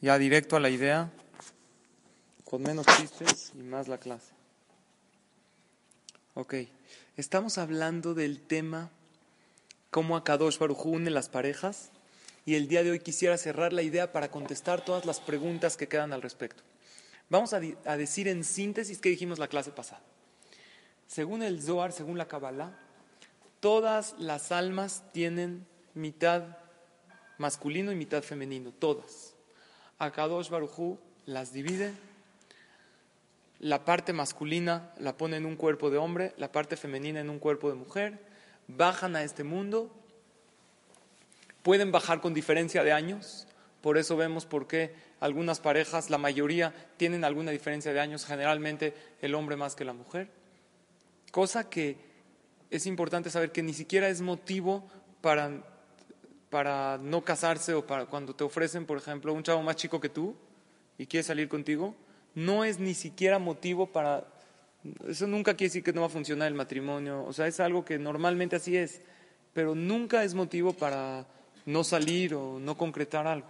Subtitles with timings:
[0.00, 1.10] Ya directo a la idea,
[2.44, 4.32] con menos chistes y más la clase.
[6.34, 6.54] Ok,
[7.18, 8.90] estamos hablando del tema
[9.90, 11.90] cómo Akadosh Baruj une las parejas
[12.46, 15.88] y el día de hoy quisiera cerrar la idea para contestar todas las preguntas que
[15.88, 16.62] quedan al respecto.
[17.28, 20.00] Vamos a, decir en síntesis que dijimos la clase pasada.
[21.06, 22.72] Según el Zohar, según la Kabbalah,
[23.60, 26.56] todas las almas tienen mitad
[27.36, 29.34] masculino y mitad femenino, todas.
[30.00, 31.92] Akadosh Barujú las divide,
[33.60, 37.38] la parte masculina la pone en un cuerpo de hombre, la parte femenina en un
[37.38, 38.18] cuerpo de mujer,
[38.66, 39.94] bajan a este mundo,
[41.62, 43.46] pueden bajar con diferencia de años,
[43.82, 48.94] por eso vemos por qué algunas parejas, la mayoría, tienen alguna diferencia de años, generalmente
[49.20, 50.30] el hombre más que la mujer,
[51.30, 51.98] cosa que
[52.70, 54.88] es importante saber que ni siquiera es motivo
[55.20, 55.62] para
[56.50, 60.08] para no casarse o para cuando te ofrecen, por ejemplo, un chavo más chico que
[60.08, 60.34] tú
[60.98, 61.94] y quiere salir contigo,
[62.34, 64.26] no es ni siquiera motivo para...
[65.06, 67.84] Eso nunca quiere decir que no va a funcionar el matrimonio, o sea, es algo
[67.84, 69.00] que normalmente así es,
[69.52, 71.26] pero nunca es motivo para
[71.66, 73.48] no salir o no concretar algo.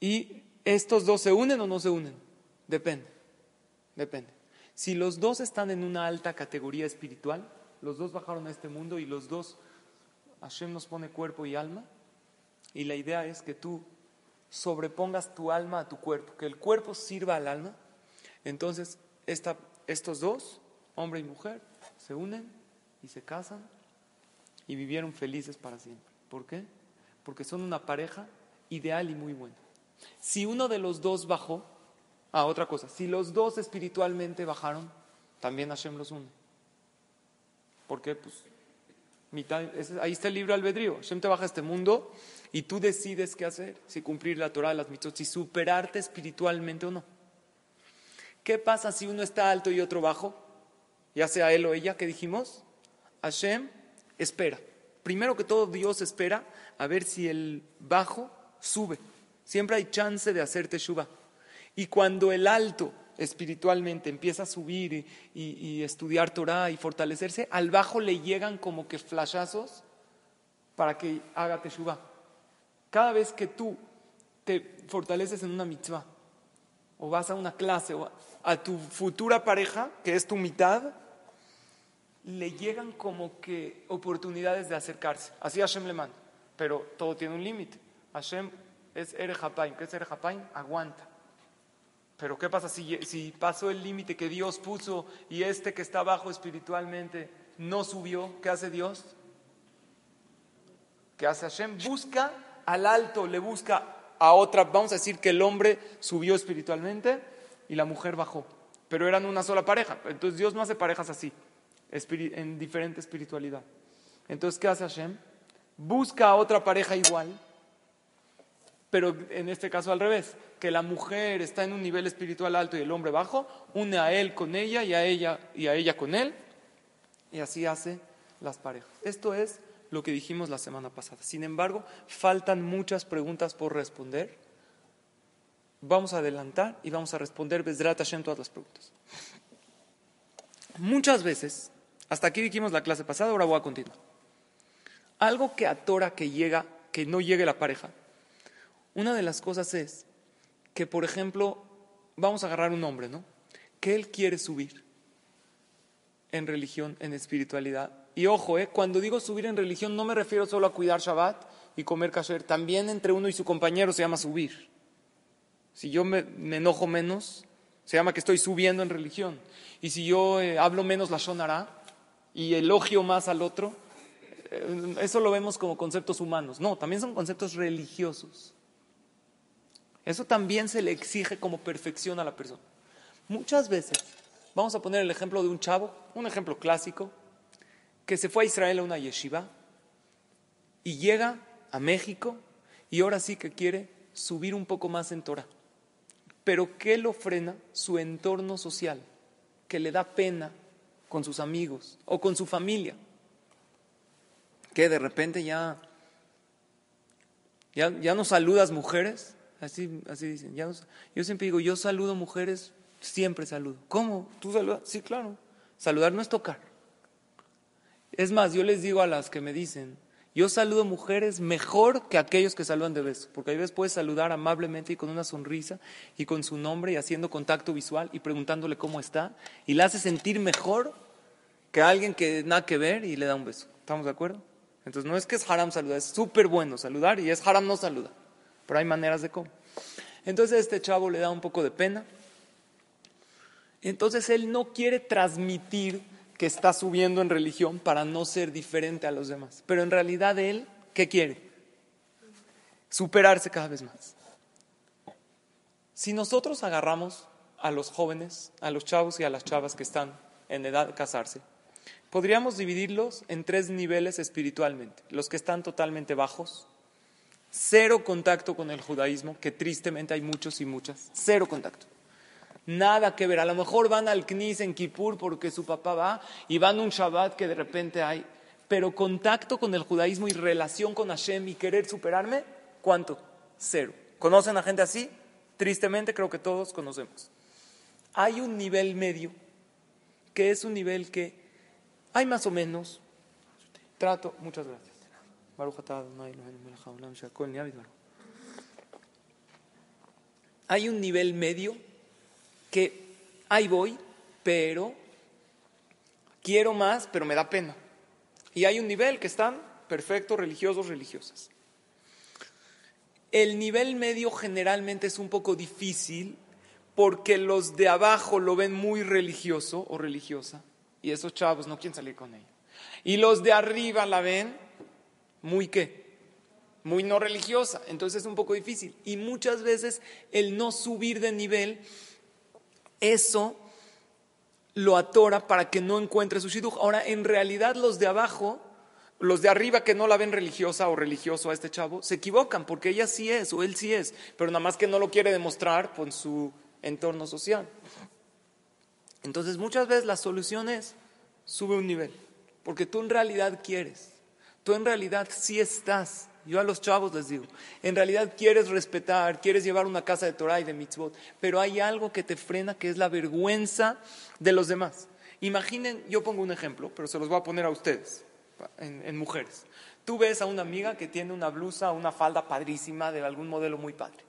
[0.00, 2.14] ¿Y estos dos se unen o no se unen?
[2.66, 3.06] Depende,
[3.94, 4.30] depende.
[4.74, 7.48] Si los dos están en una alta categoría espiritual,
[7.82, 9.56] los dos bajaron a este mundo y los dos,
[10.40, 11.84] Hashem nos pone cuerpo y alma.
[12.74, 13.82] Y la idea es que tú
[14.50, 17.74] sobrepongas tu alma a tu cuerpo, que el cuerpo sirva al alma.
[18.44, 20.60] Entonces, estos dos,
[20.94, 21.60] hombre y mujer,
[21.98, 22.50] se unen
[23.02, 23.66] y se casan
[24.66, 26.06] y vivieron felices para siempre.
[26.28, 26.64] ¿Por qué?
[27.24, 28.26] Porque son una pareja
[28.70, 29.56] ideal y muy buena.
[30.20, 31.64] Si uno de los dos bajó,
[32.32, 34.90] ah, otra cosa, si los dos espiritualmente bajaron,
[35.40, 36.26] también Hashem los une.
[37.86, 38.34] Porque pues
[40.00, 40.96] ahí está el libro albedrío.
[40.96, 42.12] Hashem te baja a este mundo
[42.52, 46.90] y tú decides qué hacer, si cumplir la Torah, las mitzvot, si superarte espiritualmente o
[46.90, 47.04] no.
[48.42, 50.34] ¿Qué pasa si uno está alto y otro bajo?
[51.14, 52.62] Ya sea él o ella, ¿qué dijimos?
[53.22, 53.68] Hashem
[54.18, 54.58] espera.
[55.02, 56.44] Primero que todo, Dios espera
[56.78, 58.30] a ver si el bajo
[58.60, 58.98] sube.
[59.44, 61.08] Siempre hay chance de hacer teshuva.
[61.74, 68.00] Y cuando el alto espiritualmente, empieza a subir y, estudiar Torah y fortalecerse, al bajo
[68.00, 69.82] le llegan como que flashazos
[70.74, 71.98] para que haga teshuva.
[72.90, 73.76] Cada vez que tú
[74.44, 76.04] te fortaleces en una mitzvah,
[76.98, 78.10] o vas a una clase, o
[78.42, 80.94] a tu futura pareja, que es tu mitad,
[82.24, 85.32] le llegan como que oportunidades de acercarse.
[85.40, 86.14] Así Hashem le manda.
[86.56, 87.78] Pero todo tiene un límite.
[88.12, 88.50] Hashem
[88.94, 89.74] es Erejapaim.
[89.74, 90.40] ¿Qué es Erejapaim?
[90.54, 91.06] Aguanta.
[92.16, 96.00] Pero ¿qué pasa si, si pasó el límite que Dios puso y este que está
[96.00, 98.40] abajo espiritualmente no subió?
[98.40, 99.04] ¿Qué hace Dios?
[101.16, 101.78] ¿Qué hace Hashem?
[101.84, 102.32] Busca
[102.64, 104.64] al alto, le busca a otra.
[104.64, 107.20] Vamos a decir que el hombre subió espiritualmente
[107.68, 108.46] y la mujer bajó.
[108.88, 109.98] Pero eran una sola pareja.
[110.06, 111.32] Entonces Dios no hace parejas así,
[111.90, 113.62] en diferente espiritualidad.
[114.28, 115.16] Entonces, ¿qué hace Hashem?
[115.76, 117.28] Busca a otra pareja igual,
[118.96, 122.78] pero en este caso al revés que la mujer está en un nivel espiritual alto
[122.78, 125.98] y el hombre bajo, une a él con ella y a ella y a ella
[125.98, 126.34] con él,
[127.30, 128.00] y así hace
[128.40, 128.88] las parejas.
[129.02, 131.22] Esto es lo que dijimos la semana pasada.
[131.22, 134.34] Sin embargo, faltan muchas preguntas por responder.
[135.82, 138.92] Vamos a adelantar y vamos a responder Bezrat Hashem todas las preguntas.
[140.78, 141.70] Muchas veces,
[142.08, 143.98] hasta aquí dijimos la clase pasada, ahora voy a continuar.
[145.18, 147.90] Algo que atora que llega, que no llegue la pareja.
[148.96, 150.06] Una de las cosas es
[150.72, 151.62] que, por ejemplo,
[152.16, 153.22] vamos a agarrar un hombre, ¿no?
[153.78, 154.84] Que él quiere subir
[156.32, 157.92] en religión, en espiritualidad.
[158.14, 158.68] Y ojo, ¿eh?
[158.68, 161.44] cuando digo subir en religión no me refiero solo a cuidar Shabbat
[161.76, 164.70] y comer kasher, también entre uno y su compañero se llama subir.
[165.74, 166.20] Si yo me,
[166.56, 167.44] enojo menos,
[167.84, 169.38] se llama que estoy subiendo en religión.
[169.82, 171.68] Y si yo eh, hablo menos la shonara
[172.32, 173.74] y elogio más al otro,
[174.50, 176.60] eh, eso lo vemos como conceptos humanos.
[176.60, 178.54] No, también son conceptos religiosos.
[180.06, 182.60] Eso también se le exige como perfección a la persona.
[183.26, 183.98] Muchas veces,
[184.54, 187.10] vamos a poner el ejemplo de un chavo, un ejemplo clásico,
[188.06, 189.50] que se fue a Israel a una yeshiva
[190.84, 191.40] y llega
[191.72, 192.36] a México
[192.88, 195.46] y ahora sí que quiere subir un poco más en Torah.
[196.44, 197.56] Pero ¿qué lo frena?
[197.72, 199.02] Su entorno social,
[199.66, 200.52] que le da pena
[201.08, 202.94] con sus amigos o con su familia,
[204.72, 205.82] que de repente ya,
[207.74, 210.54] ya, ya no saludas mujeres Así, así dicen.
[210.54, 213.76] yo siempre digo, yo saludo mujeres, siempre saludo.
[213.88, 214.28] ¿Cómo?
[214.40, 214.80] ¿Tú saludas?
[214.84, 215.36] Sí, claro.
[215.78, 216.58] Saludar no es tocar.
[218.12, 219.96] Es más, yo les digo a las que me dicen,
[220.34, 224.32] Yo saludo mujeres mejor que aquellos que saludan de beso, porque a veces puedes saludar
[224.32, 225.80] amablemente y con una sonrisa
[226.18, 229.98] y con su nombre y haciendo contacto visual y preguntándole cómo está y la hace
[229.98, 230.92] sentir mejor
[231.72, 233.66] que alguien que nada que ver y le da un beso.
[233.80, 234.42] ¿Estamos de acuerdo?
[234.84, 237.78] Entonces no es que es haram saludar, es súper bueno saludar y es haram no
[237.78, 238.12] saludar,
[238.66, 239.48] pero hay maneras de cómo.
[240.24, 242.04] Entonces este chavo le da un poco de pena.
[243.82, 246.02] Entonces él no quiere transmitir
[246.36, 249.62] que está subiendo en religión para no ser diferente a los demás.
[249.66, 251.40] Pero en realidad él, ¿qué quiere?
[252.90, 254.14] Superarse cada vez más.
[255.94, 257.26] Si nosotros agarramos
[257.58, 260.12] a los jóvenes, a los chavos y a las chavas que están
[260.48, 261.40] en edad de casarse,
[262.10, 265.02] podríamos dividirlos en tres niveles espiritualmente.
[265.10, 266.66] Los que están totalmente bajos,
[267.56, 271.86] cero contacto con el judaísmo, que tristemente hay muchos y muchas, cero contacto.
[272.66, 273.38] Nada que ver.
[273.38, 276.90] A lo mejor van al Knis en Kippur porque su papá va y van un
[276.90, 278.24] Shabbat que de repente hay.
[278.68, 282.42] Pero contacto con el judaísmo y relación con Hashem y querer superarme,
[282.82, 283.18] ¿cuánto?
[283.56, 283.92] Cero.
[284.18, 285.08] ¿Conocen a gente así?
[285.56, 287.30] Tristemente creo que todos conocemos.
[288.14, 289.30] Hay un nivel medio
[290.34, 291.34] que es un nivel que
[292.12, 293.00] hay más o menos.
[293.98, 294.85] Trato, muchas gracias.
[300.68, 301.76] Hay un nivel medio
[302.70, 303.14] que
[303.48, 303.96] ahí voy,
[304.42, 304.94] pero
[306.42, 307.74] quiero más, pero me da pena.
[308.54, 311.50] Y hay un nivel que están perfectos, religiosos, religiosas.
[313.32, 316.36] El nivel medio generalmente es un poco difícil
[316.94, 320.62] porque los de abajo lo ven muy religioso o religiosa
[321.02, 322.46] y esos chavos no quieren salir con ella.
[323.04, 324.65] Y los de arriba la ven
[325.42, 326.06] muy qué?
[326.84, 328.94] Muy no religiosa, entonces es un poco difícil.
[329.04, 330.00] Y muchas veces
[330.32, 331.80] el no subir de nivel
[333.00, 333.58] eso
[334.74, 336.74] lo atora para que no encuentre su shidduch.
[336.74, 338.60] Ahora, en realidad los de abajo,
[339.18, 342.66] los de arriba que no la ven religiosa o religioso a este chavo, se equivocan
[342.66, 345.32] porque ella sí es o él sí es, pero nada más que no lo quiere
[345.32, 346.52] demostrar con su
[346.82, 347.66] entorno social.
[349.22, 350.94] Entonces muchas veces la solución es
[351.46, 352.12] sube un nivel,
[352.62, 354.12] porque tú en realidad quieres,
[354.66, 357.44] tú en realidad sí estás yo a los chavos les digo,
[357.82, 361.80] en realidad quieres respetar, quieres llevar una casa de Torah y de mitzvot, pero hay
[361.80, 363.98] algo que te frena que es la vergüenza
[364.38, 365.08] de los demás.
[365.40, 368.24] Imaginen, yo pongo un ejemplo, pero se los voy a poner a ustedes,
[368.78, 369.66] en, mujeres.
[370.04, 373.76] Tú ves a una amiga que tiene una blusa, una falda padrísima de algún modelo
[373.76, 374.24] muy padre.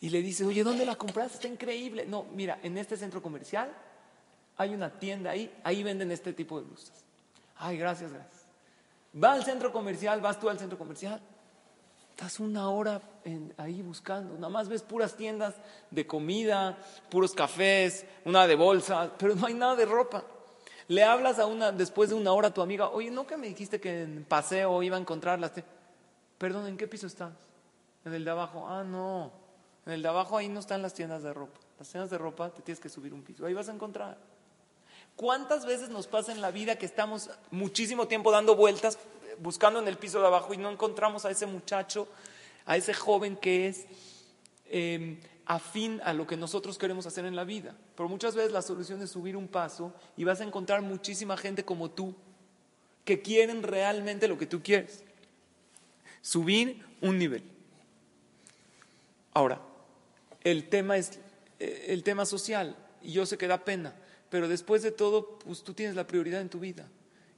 [0.00, 1.34] Y le dices, oye, ¿dónde la compraste?
[1.34, 2.04] Está increíble.
[2.06, 3.72] No, mira, en este centro comercial
[4.58, 6.92] hay una tienda ahí, ahí venden este tipo de blusas.
[7.56, 8.41] Ay, gracias, gracias.
[9.12, 11.20] Va al centro comercial, vas tú al centro comercial,
[12.10, 13.00] estás una hora
[13.56, 15.54] ahí buscando, nada más ves puras tiendas
[15.90, 16.78] de comida,
[17.10, 20.24] puros cafés, una de bolsa, pero no hay nada de ropa.
[20.88, 23.48] Le hablas a una, después de una hora a tu amiga, oye, ¿no que me
[23.48, 25.52] dijiste que en paseo iba a encontrarlas?
[26.38, 27.32] Perdón, ¿en qué piso estás?
[28.04, 28.66] En el de abajo.
[28.68, 29.30] Ah, no.
[29.86, 31.60] En el de abajo ahí no están las tiendas de ropa.
[31.78, 33.46] Las tiendas de ropa te tienes que subir un piso.
[33.46, 34.18] Ahí vas a encontrar.
[35.16, 38.98] ¿Cuántas veces nos pasa en la vida que estamos muchísimo tiempo dando vueltas
[39.38, 42.08] buscando en el piso de abajo y no encontramos a ese muchacho,
[42.66, 43.86] a ese joven que es
[44.66, 47.76] em, afín a lo que nosotros queremos hacer en la vida?
[47.96, 51.64] Pero muchas veces la solución es subir un paso y vas a encontrar muchísima gente
[51.64, 52.14] como tú
[53.04, 55.04] que quieren realmente lo que tú quieres.
[56.20, 57.42] Subir un nivel.
[59.34, 59.60] Ahora,
[60.44, 61.18] el tema es
[61.58, 63.94] eh, el tema social, y yo sé que da pena,
[64.32, 66.88] pero después de todo, pues tú tienes la prioridad en tu vida.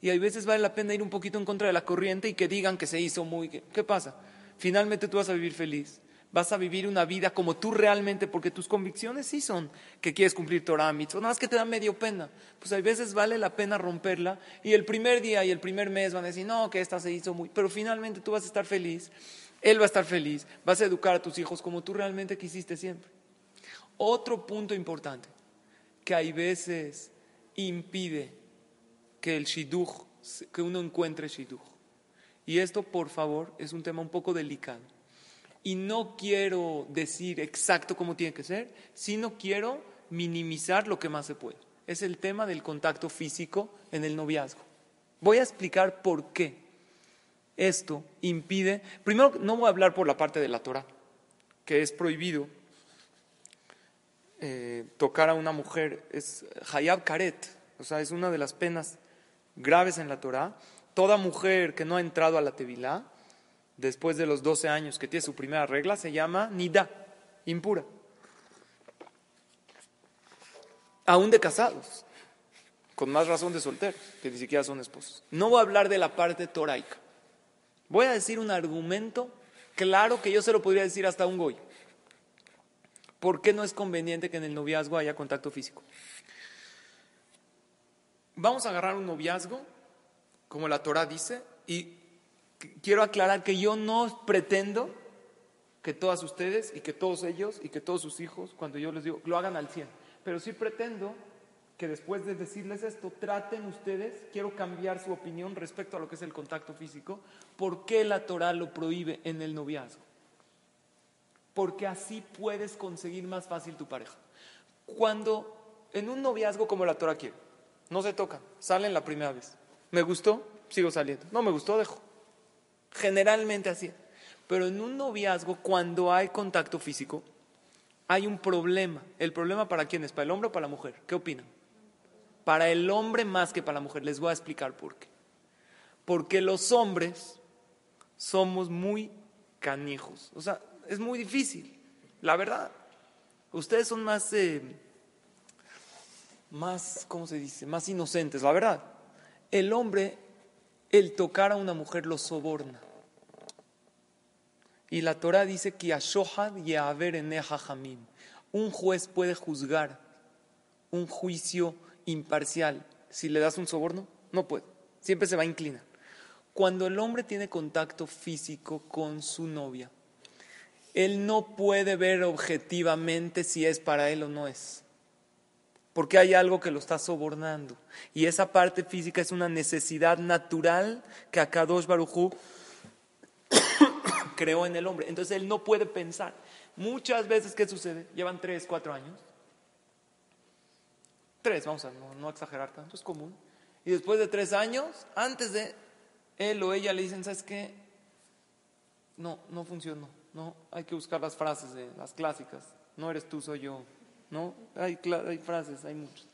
[0.01, 2.35] Y hay veces vale la pena ir un poquito en contra de la corriente y
[2.35, 3.49] que digan que se hizo muy...
[3.49, 4.15] ¿Qué pasa?
[4.59, 6.01] Finalmente tú vas a vivir feliz.
[6.31, 10.35] Vas a vivir una vida como tú realmente, porque tus convicciones sí son que quieres
[10.35, 12.31] cumplir Torah, mitzvot, nada más que te da medio pena.
[12.61, 16.15] Pues hay veces vale la pena romperla y el primer día y el primer mes
[16.15, 17.49] van a decir, no, que esta se hizo muy...
[17.49, 19.11] Pero finalmente tú vas a estar feliz,
[19.63, 22.77] él va a estar feliz, vas a educar a tus hijos como tú realmente quisiste
[22.77, 23.11] siempre.
[23.97, 25.29] Otro punto importante,
[26.05, 27.11] que hay veces
[27.57, 28.33] impide
[29.21, 30.07] que el shidduch,
[30.53, 31.63] que uno encuentre shidduch.
[32.47, 34.83] Y esto, por favor, es un tema un poco delicado.
[35.63, 41.25] Y no quiero decir exacto cómo tiene que ser, sino quiero minimizar lo que más
[41.25, 41.57] se puede.
[41.87, 44.61] Es el tema del contacto físico en el noviazgo.
[45.21, 46.55] Voy a explicar por qué
[47.57, 48.83] esto impide.
[49.05, 50.85] Primero, no voy a hablar por la parte de la Torah,
[51.65, 52.47] que es prohibido
[54.47, 57.49] eh, tocar a una mujer es hayab karet,
[57.79, 58.99] o sea, es una de las penas
[59.57, 60.55] graves en la Torah.
[60.93, 63.05] Toda mujer que no ha entrado a la Tevilá,
[63.79, 66.91] después de los 12 años que tiene su primera regla, se llama nida,
[67.47, 67.85] impura.
[71.07, 72.05] Aún de casados,
[72.95, 75.23] con más razón de solteros, que ni siquiera son esposos.
[75.31, 76.99] No voy a hablar de la parte toraica,
[77.89, 79.31] Voy a decir un argumento
[79.75, 81.57] claro que yo se lo podría decir hasta un goy.
[83.25, 85.83] ¿Por qué no es conveniente que en el noviazgo haya contacto físico?
[88.37, 89.63] Vamos a agarrar un noviazgo,
[90.47, 91.95] como la Torah dice, y
[92.83, 94.95] quiero aclarar que yo no pretendo
[95.81, 99.05] que todas ustedes y que todos ellos y que todos sus hijos, cuando yo les
[99.05, 99.89] digo, lo hagan al 100.
[100.23, 101.15] Pero sí pretendo
[101.79, 106.17] que después de decirles esto, traten ustedes, quiero cambiar su opinión respecto a lo que
[106.17, 107.21] es el contacto físico,
[107.57, 110.03] ¿por qué la Torah lo prohíbe en el noviazgo?
[111.55, 114.17] Porque así puedes conseguir más fácil tu pareja.
[114.85, 117.37] Cuando en un noviazgo como la Torah quiere,
[117.91, 119.57] no se tocan, salen la primera vez.
[119.91, 120.47] ¿Me gustó?
[120.69, 121.25] Sigo saliendo.
[121.31, 122.01] No me gustó, dejo.
[122.91, 123.93] Generalmente así.
[124.49, 127.23] Pero en un noviazgo, cuando hay contacto físico,
[128.09, 129.03] hay un problema.
[129.19, 130.13] ¿El problema para quién es?
[130.13, 130.95] ¿Para el hombre o para la mujer?
[131.07, 131.47] ¿Qué opinan?
[132.45, 134.05] Para el hombre más que para la mujer.
[134.05, 135.09] Les voy a explicar por qué.
[136.05, 137.41] Porque los hombres
[138.17, 139.11] somos muy
[139.61, 140.31] canijos.
[140.35, 141.79] O sea, es muy difícil,
[142.21, 142.71] la verdad.
[143.53, 144.61] Ustedes son más, eh,
[146.51, 147.67] más, ¿cómo se dice?
[147.67, 148.83] Más inocentes, la verdad.
[149.51, 150.19] El hombre,
[150.91, 152.81] el tocar a una mujer lo soborna.
[154.91, 155.99] Y la Torah dice que
[158.53, 160.01] un juez puede juzgar
[160.91, 161.75] un juicio
[162.05, 162.87] imparcial.
[163.11, 164.65] Si le das un soborno, no puede.
[165.01, 165.83] Siempre se va a inclinar.
[166.53, 169.91] Cuando el hombre tiene contacto físico con su novia,
[170.95, 174.85] él no puede ver objetivamente si es para él o no es.
[175.93, 177.77] Porque hay algo que lo está sobornando.
[178.15, 182.33] Y esa parte física es una necesidad natural que Akadosh Barujú
[184.37, 185.09] creó en el hombre.
[185.09, 186.33] Entonces él no puede pensar.
[186.77, 188.07] Muchas veces, ¿qué sucede?
[188.15, 189.19] Llevan tres, cuatro años.
[191.43, 193.35] Tres, vamos a no, no exagerar tanto, es común.
[193.85, 195.75] Y después de tres años, antes de
[196.39, 197.75] él o ella le dicen, ¿sabes qué?
[199.17, 202.65] No, no funcionó no, hay que buscar las frases, de, las clásicas.
[202.97, 203.83] No eres tú, soy yo.
[204.31, 204.53] ¿No?
[204.75, 206.27] Hay, hay frases, hay muchas.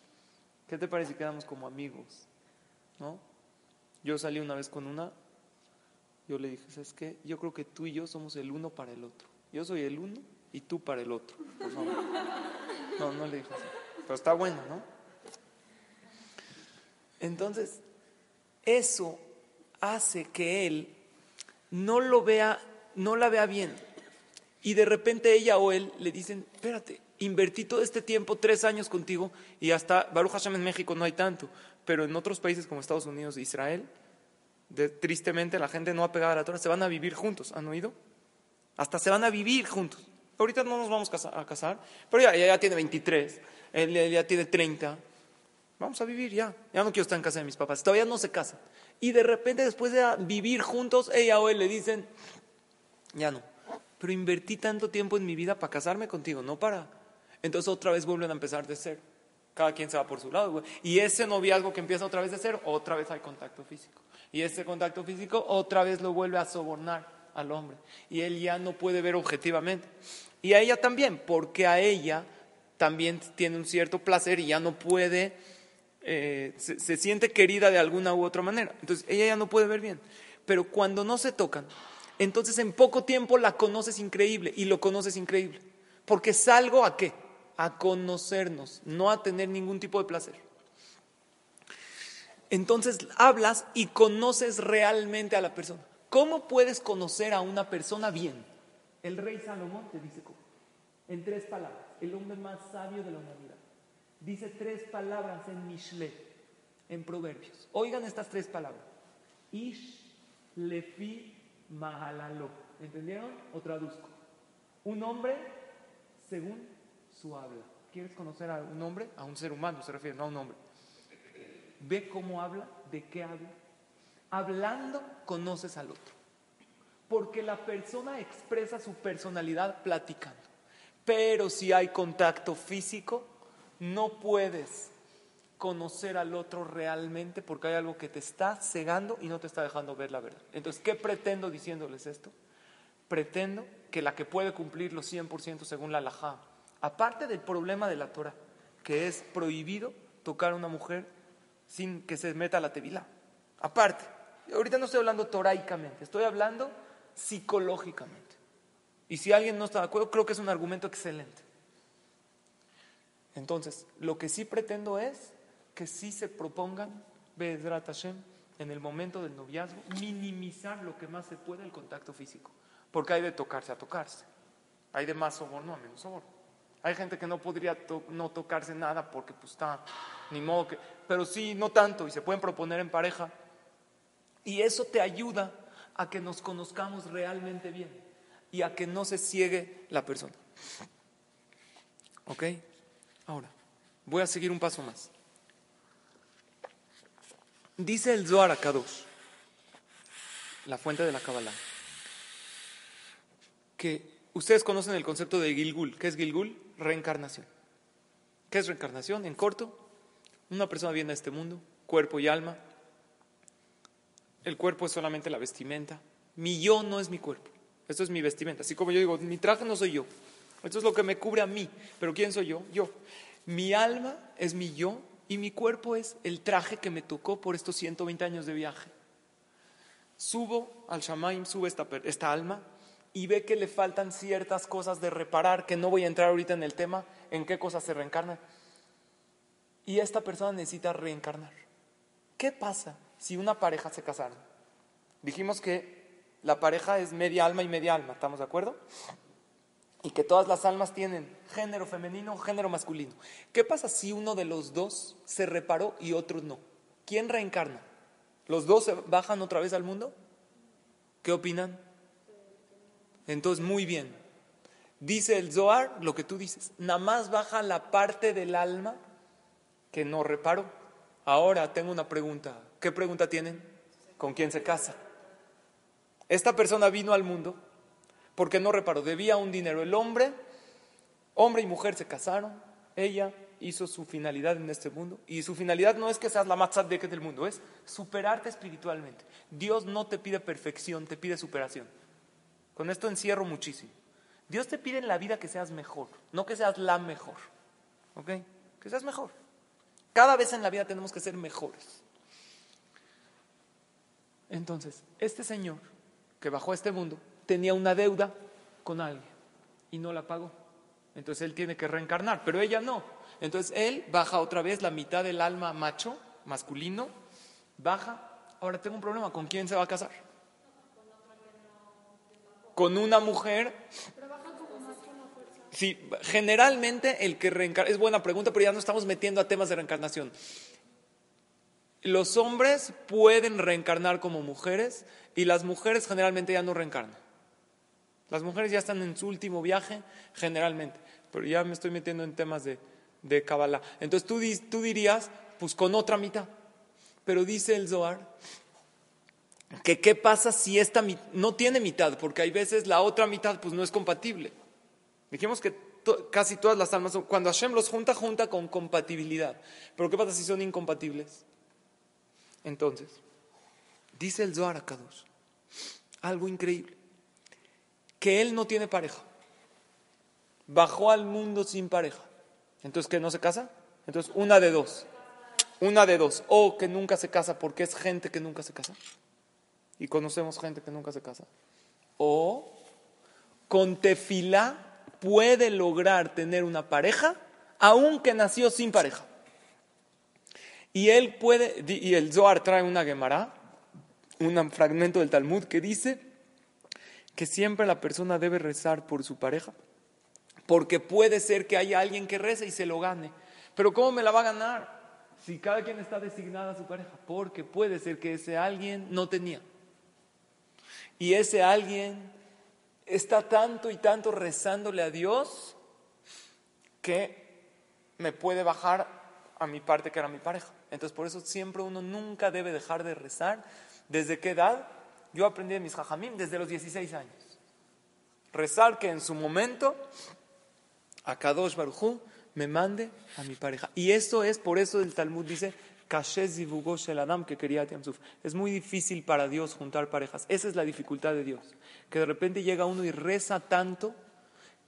[0.67, 2.27] ¿Qué te parece si quedamos como amigos?
[2.99, 3.19] ¿No?
[4.03, 5.13] Yo salí una vez con una,
[6.27, 7.17] yo le dije, ¿sabes qué?
[7.25, 9.29] Yo creo que tú y yo somos el uno para el otro.
[9.53, 10.21] Yo soy el uno
[10.53, 11.37] y tú para el otro.
[12.99, 13.65] No, no le dije así.
[14.03, 14.83] Pero está bueno, ¿no?
[17.19, 17.81] Entonces,
[18.65, 19.19] eso
[19.81, 20.97] hace que él
[21.71, 22.59] no lo vea,
[22.95, 23.75] no la vea bien
[24.63, 28.89] y de repente ella o él le dicen, espérate, invertí todo este tiempo, tres años
[28.89, 31.49] contigo, y hasta Baruch Hashem en México no hay tanto,
[31.85, 33.85] pero en otros países como Estados Unidos e Israel,
[35.01, 37.67] tristemente la gente no ha pegado a la Torah, se van a vivir juntos, ¿han
[37.69, 37.93] oído?
[38.77, 40.07] Hasta se van a vivir juntos.
[40.39, 41.79] Ahorita no nos vamos a casar,
[42.11, 43.41] pero ya, ya, tiene 23,
[43.75, 44.97] él ya tiene 30,
[45.79, 48.17] vamos a vivir ya, ya no quiero estar en casa de mis papás, todavía no
[48.17, 48.59] se casan.
[49.01, 52.07] Y de repente después de vivir juntos, ella o él le dicen,
[53.13, 53.43] ya no,
[54.01, 56.87] pero invertí tanto tiempo en mi vida para casarme contigo, no para...
[57.43, 59.01] Entonces otra vez vuelven a empezar de cero.
[59.53, 60.63] Cada quien se va por su lado.
[60.83, 64.01] Y ese noviazgo que empieza otra vez de cero, otra vez hay contacto físico.
[64.33, 67.77] Y ese contacto físico otra vez lo vuelve a sobornar al hombre.
[68.09, 69.87] Y él ya no puede ver objetivamente.
[70.41, 72.25] Y a ella también, porque a ella
[72.79, 75.35] también tiene un cierto placer y ya no puede,
[76.03, 78.75] eh, se siente querida de alguna u otra manera.
[78.81, 80.01] Entonces ella ya no puede ver bien.
[80.47, 81.67] Pero cuando no se tocan,
[82.21, 85.59] entonces en poco tiempo la conoces increíble y lo conoces increíble.
[86.05, 87.15] Porque salgo a qué?
[87.57, 90.35] A conocernos, no a tener ningún tipo de placer.
[92.51, 95.81] Entonces hablas y conoces realmente a la persona.
[96.11, 98.45] ¿Cómo puedes conocer a una persona bien?
[99.03, 100.37] El rey Salomón te dice cómo.
[101.09, 103.57] En tres palabras, el hombre más sabio de la humanidad.
[104.21, 106.13] Dice tres palabras en Mishle,
[106.91, 107.67] en Proverbios.
[107.73, 108.85] Oigan estas tres palabras.
[109.53, 110.05] Ish,
[110.57, 111.40] lefi,
[111.71, 112.49] Mahalalo.
[112.81, 113.31] ¿Entendieron?
[113.55, 114.09] O traduzco.
[114.85, 115.37] Un hombre
[116.29, 116.67] según
[117.21, 117.63] su habla.
[117.93, 119.11] ¿Quieres conocer a un hombre?
[119.17, 120.57] A un ser humano se refiere, no a un hombre.
[121.81, 123.49] Ve cómo habla, de qué habla.
[124.31, 126.15] Hablando conoces al otro.
[127.09, 130.39] Porque la persona expresa su personalidad platicando.
[131.05, 133.27] Pero si hay contacto físico,
[133.81, 134.93] no puedes
[135.61, 139.63] conocer al otro realmente porque hay algo que te está cegando y no te está
[139.63, 140.41] dejando ver la verdad.
[140.55, 142.33] Entonces, ¿qué pretendo diciéndoles esto?
[143.09, 146.39] Pretendo que la que puede cumplirlo 100% según la halajá,
[146.81, 148.33] aparte del problema de la Torah,
[148.83, 151.07] que es prohibido tocar a una mujer
[151.67, 153.07] sin que se meta la tevila.
[153.59, 154.07] Aparte,
[154.55, 156.71] ahorita no estoy hablando toraicamente, estoy hablando
[157.15, 158.35] psicológicamente.
[159.11, 161.43] Y si alguien no está de acuerdo, creo que es un argumento excelente.
[163.35, 165.35] Entonces, lo que sí pretendo es
[165.75, 167.05] que sí se propongan,
[167.37, 168.17] Bezrat Hashem,
[168.59, 172.51] en el momento del noviazgo, minimizar lo que más se puede el contacto físico.
[172.91, 174.25] Porque hay de tocarse a tocarse.
[174.93, 176.29] Hay de más soborno a menos soborno.
[176.83, 177.77] Hay gente que no podría
[178.09, 179.85] no tocarse nada porque pues está,
[180.31, 183.31] ni modo que, pero sí, no tanto, y se pueden proponer en pareja.
[184.45, 185.53] Y eso te ayuda
[185.95, 187.91] a que nos conozcamos realmente bien
[188.51, 190.33] y a que no se ciegue la persona.
[192.25, 192.45] ¿Ok?
[193.27, 193.49] Ahora,
[194.07, 195.11] voy a seguir un paso más.
[197.85, 199.05] Dice el Zohar Akadosh,
[200.67, 201.53] la fuente de la Kabbalah,
[203.79, 204.03] que
[204.35, 205.97] ustedes conocen el concepto de Gilgul.
[205.97, 206.61] ¿Qué es Gilgul?
[206.77, 207.47] Reencarnación.
[208.51, 209.25] ¿Qué es reencarnación?
[209.25, 209.79] En corto,
[210.51, 212.59] una persona viene a este mundo, cuerpo y alma.
[214.45, 216.03] El cuerpo es solamente la vestimenta.
[216.37, 217.51] Mi yo no es mi cuerpo.
[217.89, 218.61] Esto es mi vestimenta.
[218.61, 220.05] Así como yo digo, mi traje no soy yo.
[220.63, 221.67] Esto es lo que me cubre a mí.
[221.99, 222.63] Pero ¿quién soy yo?
[222.75, 222.91] Yo.
[223.47, 227.55] Mi alma es mi yo y mi cuerpo es el traje que me tocó por
[227.55, 228.91] estos 120 años de viaje.
[230.17, 232.61] Subo al Shamaim, sube esta, esta alma
[233.13, 236.55] y ve que le faltan ciertas cosas de reparar, que no voy a entrar ahorita
[236.55, 238.41] en el tema, en qué cosas se reencarnan.
[239.87, 241.53] Y esta persona necesita reencarnar.
[242.37, 244.37] ¿Qué pasa si una pareja se casaron?
[245.23, 248.77] Dijimos que la pareja es media alma y media alma, ¿estamos de acuerdo?
[250.03, 253.13] Y que todas las almas tienen género femenino, género masculino.
[253.53, 256.59] ¿Qué pasa si uno de los dos se reparó y otro no?
[257.05, 257.81] ¿Quién reencarna?
[258.47, 260.13] ¿Los dos se bajan otra vez al mundo?
[261.23, 261.79] ¿Qué opinan?
[263.27, 264.15] Entonces, muy bien.
[265.01, 266.73] Dice el Zohar lo que tú dices.
[266.79, 268.97] Nada más baja la parte del alma
[269.93, 270.65] que no reparó.
[271.25, 272.59] Ahora tengo una pregunta.
[272.81, 273.63] ¿Qué pregunta tienen?
[274.19, 274.95] ¿Con quién se casa?
[276.29, 277.57] Esta persona vino al mundo
[278.41, 279.03] porque no reparó.
[279.03, 279.83] Debía un dinero.
[279.83, 280.33] El hombre,
[281.35, 282.51] hombre y mujer se casaron.
[282.97, 285.21] Ella hizo su finalidad en este mundo.
[285.27, 289.27] Y su finalidad no es que seas la más que del mundo, es superarte espiritualmente.
[289.51, 291.87] Dios no te pide perfección, te pide superación.
[292.73, 293.91] Con esto encierro muchísimo.
[294.49, 297.37] Dios te pide en la vida que seas mejor, no que seas la mejor.
[298.15, 298.31] ¿Ok?
[298.81, 299.33] Que seas mejor.
[300.15, 302.03] Cada vez en la vida tenemos que ser mejores.
[304.49, 305.77] Entonces, este señor
[306.41, 307.19] que bajó a este mundo
[307.51, 308.33] tenía una deuda
[308.85, 309.25] con alguien
[309.91, 310.53] y no la pagó.
[311.17, 313.03] Entonces él tiene que reencarnar, pero ella no.
[313.41, 317.09] Entonces él baja otra vez la mitad del alma macho, masculino,
[317.77, 318.21] baja.
[318.61, 320.13] Ahora tengo un problema, ¿con quién se va a casar?
[322.77, 323.75] con una mujer.
[325.73, 329.69] Sí, generalmente el que reencarna, es buena pregunta, pero ya no estamos metiendo a temas
[329.69, 330.31] de reencarnación.
[332.03, 337.30] Los hombres pueden reencarnar como mujeres y las mujeres generalmente ya no reencarnan.
[338.31, 340.03] Las mujeres ya están en su último viaje,
[340.35, 340.99] generalmente,
[341.33, 342.79] pero ya me estoy metiendo en temas de,
[343.23, 343.83] de Kabbalah.
[343.99, 344.41] Entonces tú,
[344.71, 346.47] tú dirías, pues con otra mitad.
[347.25, 348.31] Pero dice el Zohar
[349.85, 353.73] que qué pasa si esta no tiene mitad, porque hay veces la otra mitad pues
[353.73, 354.53] no es compatible.
[355.31, 355.75] Dijimos que
[356.31, 359.61] casi todas las almas, cuando Hashem los junta, junta con compatibilidad.
[359.97, 361.45] Pero ¿qué pasa si son incompatibles?
[362.65, 363.09] Entonces,
[364.19, 365.23] dice el Zohar Akadosh,
[366.21, 366.97] algo increíble,
[368.21, 369.19] que él no tiene pareja,
[370.69, 372.23] bajó al mundo sin pareja.
[372.85, 373.71] Entonces, ¿qué no se casa?
[374.07, 375.07] Entonces, una de dos,
[375.81, 378.95] una de dos, o que nunca se casa porque es gente que nunca se casa
[379.99, 381.45] y conocemos gente que nunca se casa.
[382.17, 382.73] O
[383.69, 387.37] con tefilá puede lograr tener una pareja
[387.79, 389.25] aunque nació sin pareja.
[390.93, 393.55] Y él puede, y el Zohar trae una Gemara,
[394.39, 396.30] un fragmento del Talmud que dice
[397.35, 399.73] que siempre la persona debe rezar por su pareja,
[400.67, 403.33] porque puede ser que haya alguien que reza y se lo gane.
[403.75, 405.01] Pero ¿cómo me la va a ganar?
[405.45, 409.29] Si cada quien está designada a su pareja, porque puede ser que ese alguien no
[409.29, 409.61] tenía.
[411.19, 412.31] Y ese alguien
[413.07, 415.77] está tanto y tanto rezándole a Dios
[417.01, 417.41] que
[418.19, 419.07] me puede bajar
[419.59, 420.69] a mi parte que era mi pareja.
[420.91, 423.65] Entonces por eso siempre uno nunca debe dejar de rezar.
[424.09, 424.87] ¿Desde qué edad?
[425.33, 427.59] Yo aprendí mis jajamim desde los 16 años.
[428.53, 429.95] Rezar que en su momento
[431.25, 431.77] a Kadosh
[432.55, 433.91] me mande a mi pareja.
[433.95, 435.73] Y eso es, por eso el Talmud dice,
[437.47, 437.87] que quería
[438.43, 440.45] Es muy difícil para Dios juntar parejas.
[440.49, 441.61] Esa es la dificultad de Dios.
[442.11, 444.13] Que de repente llega uno y reza tanto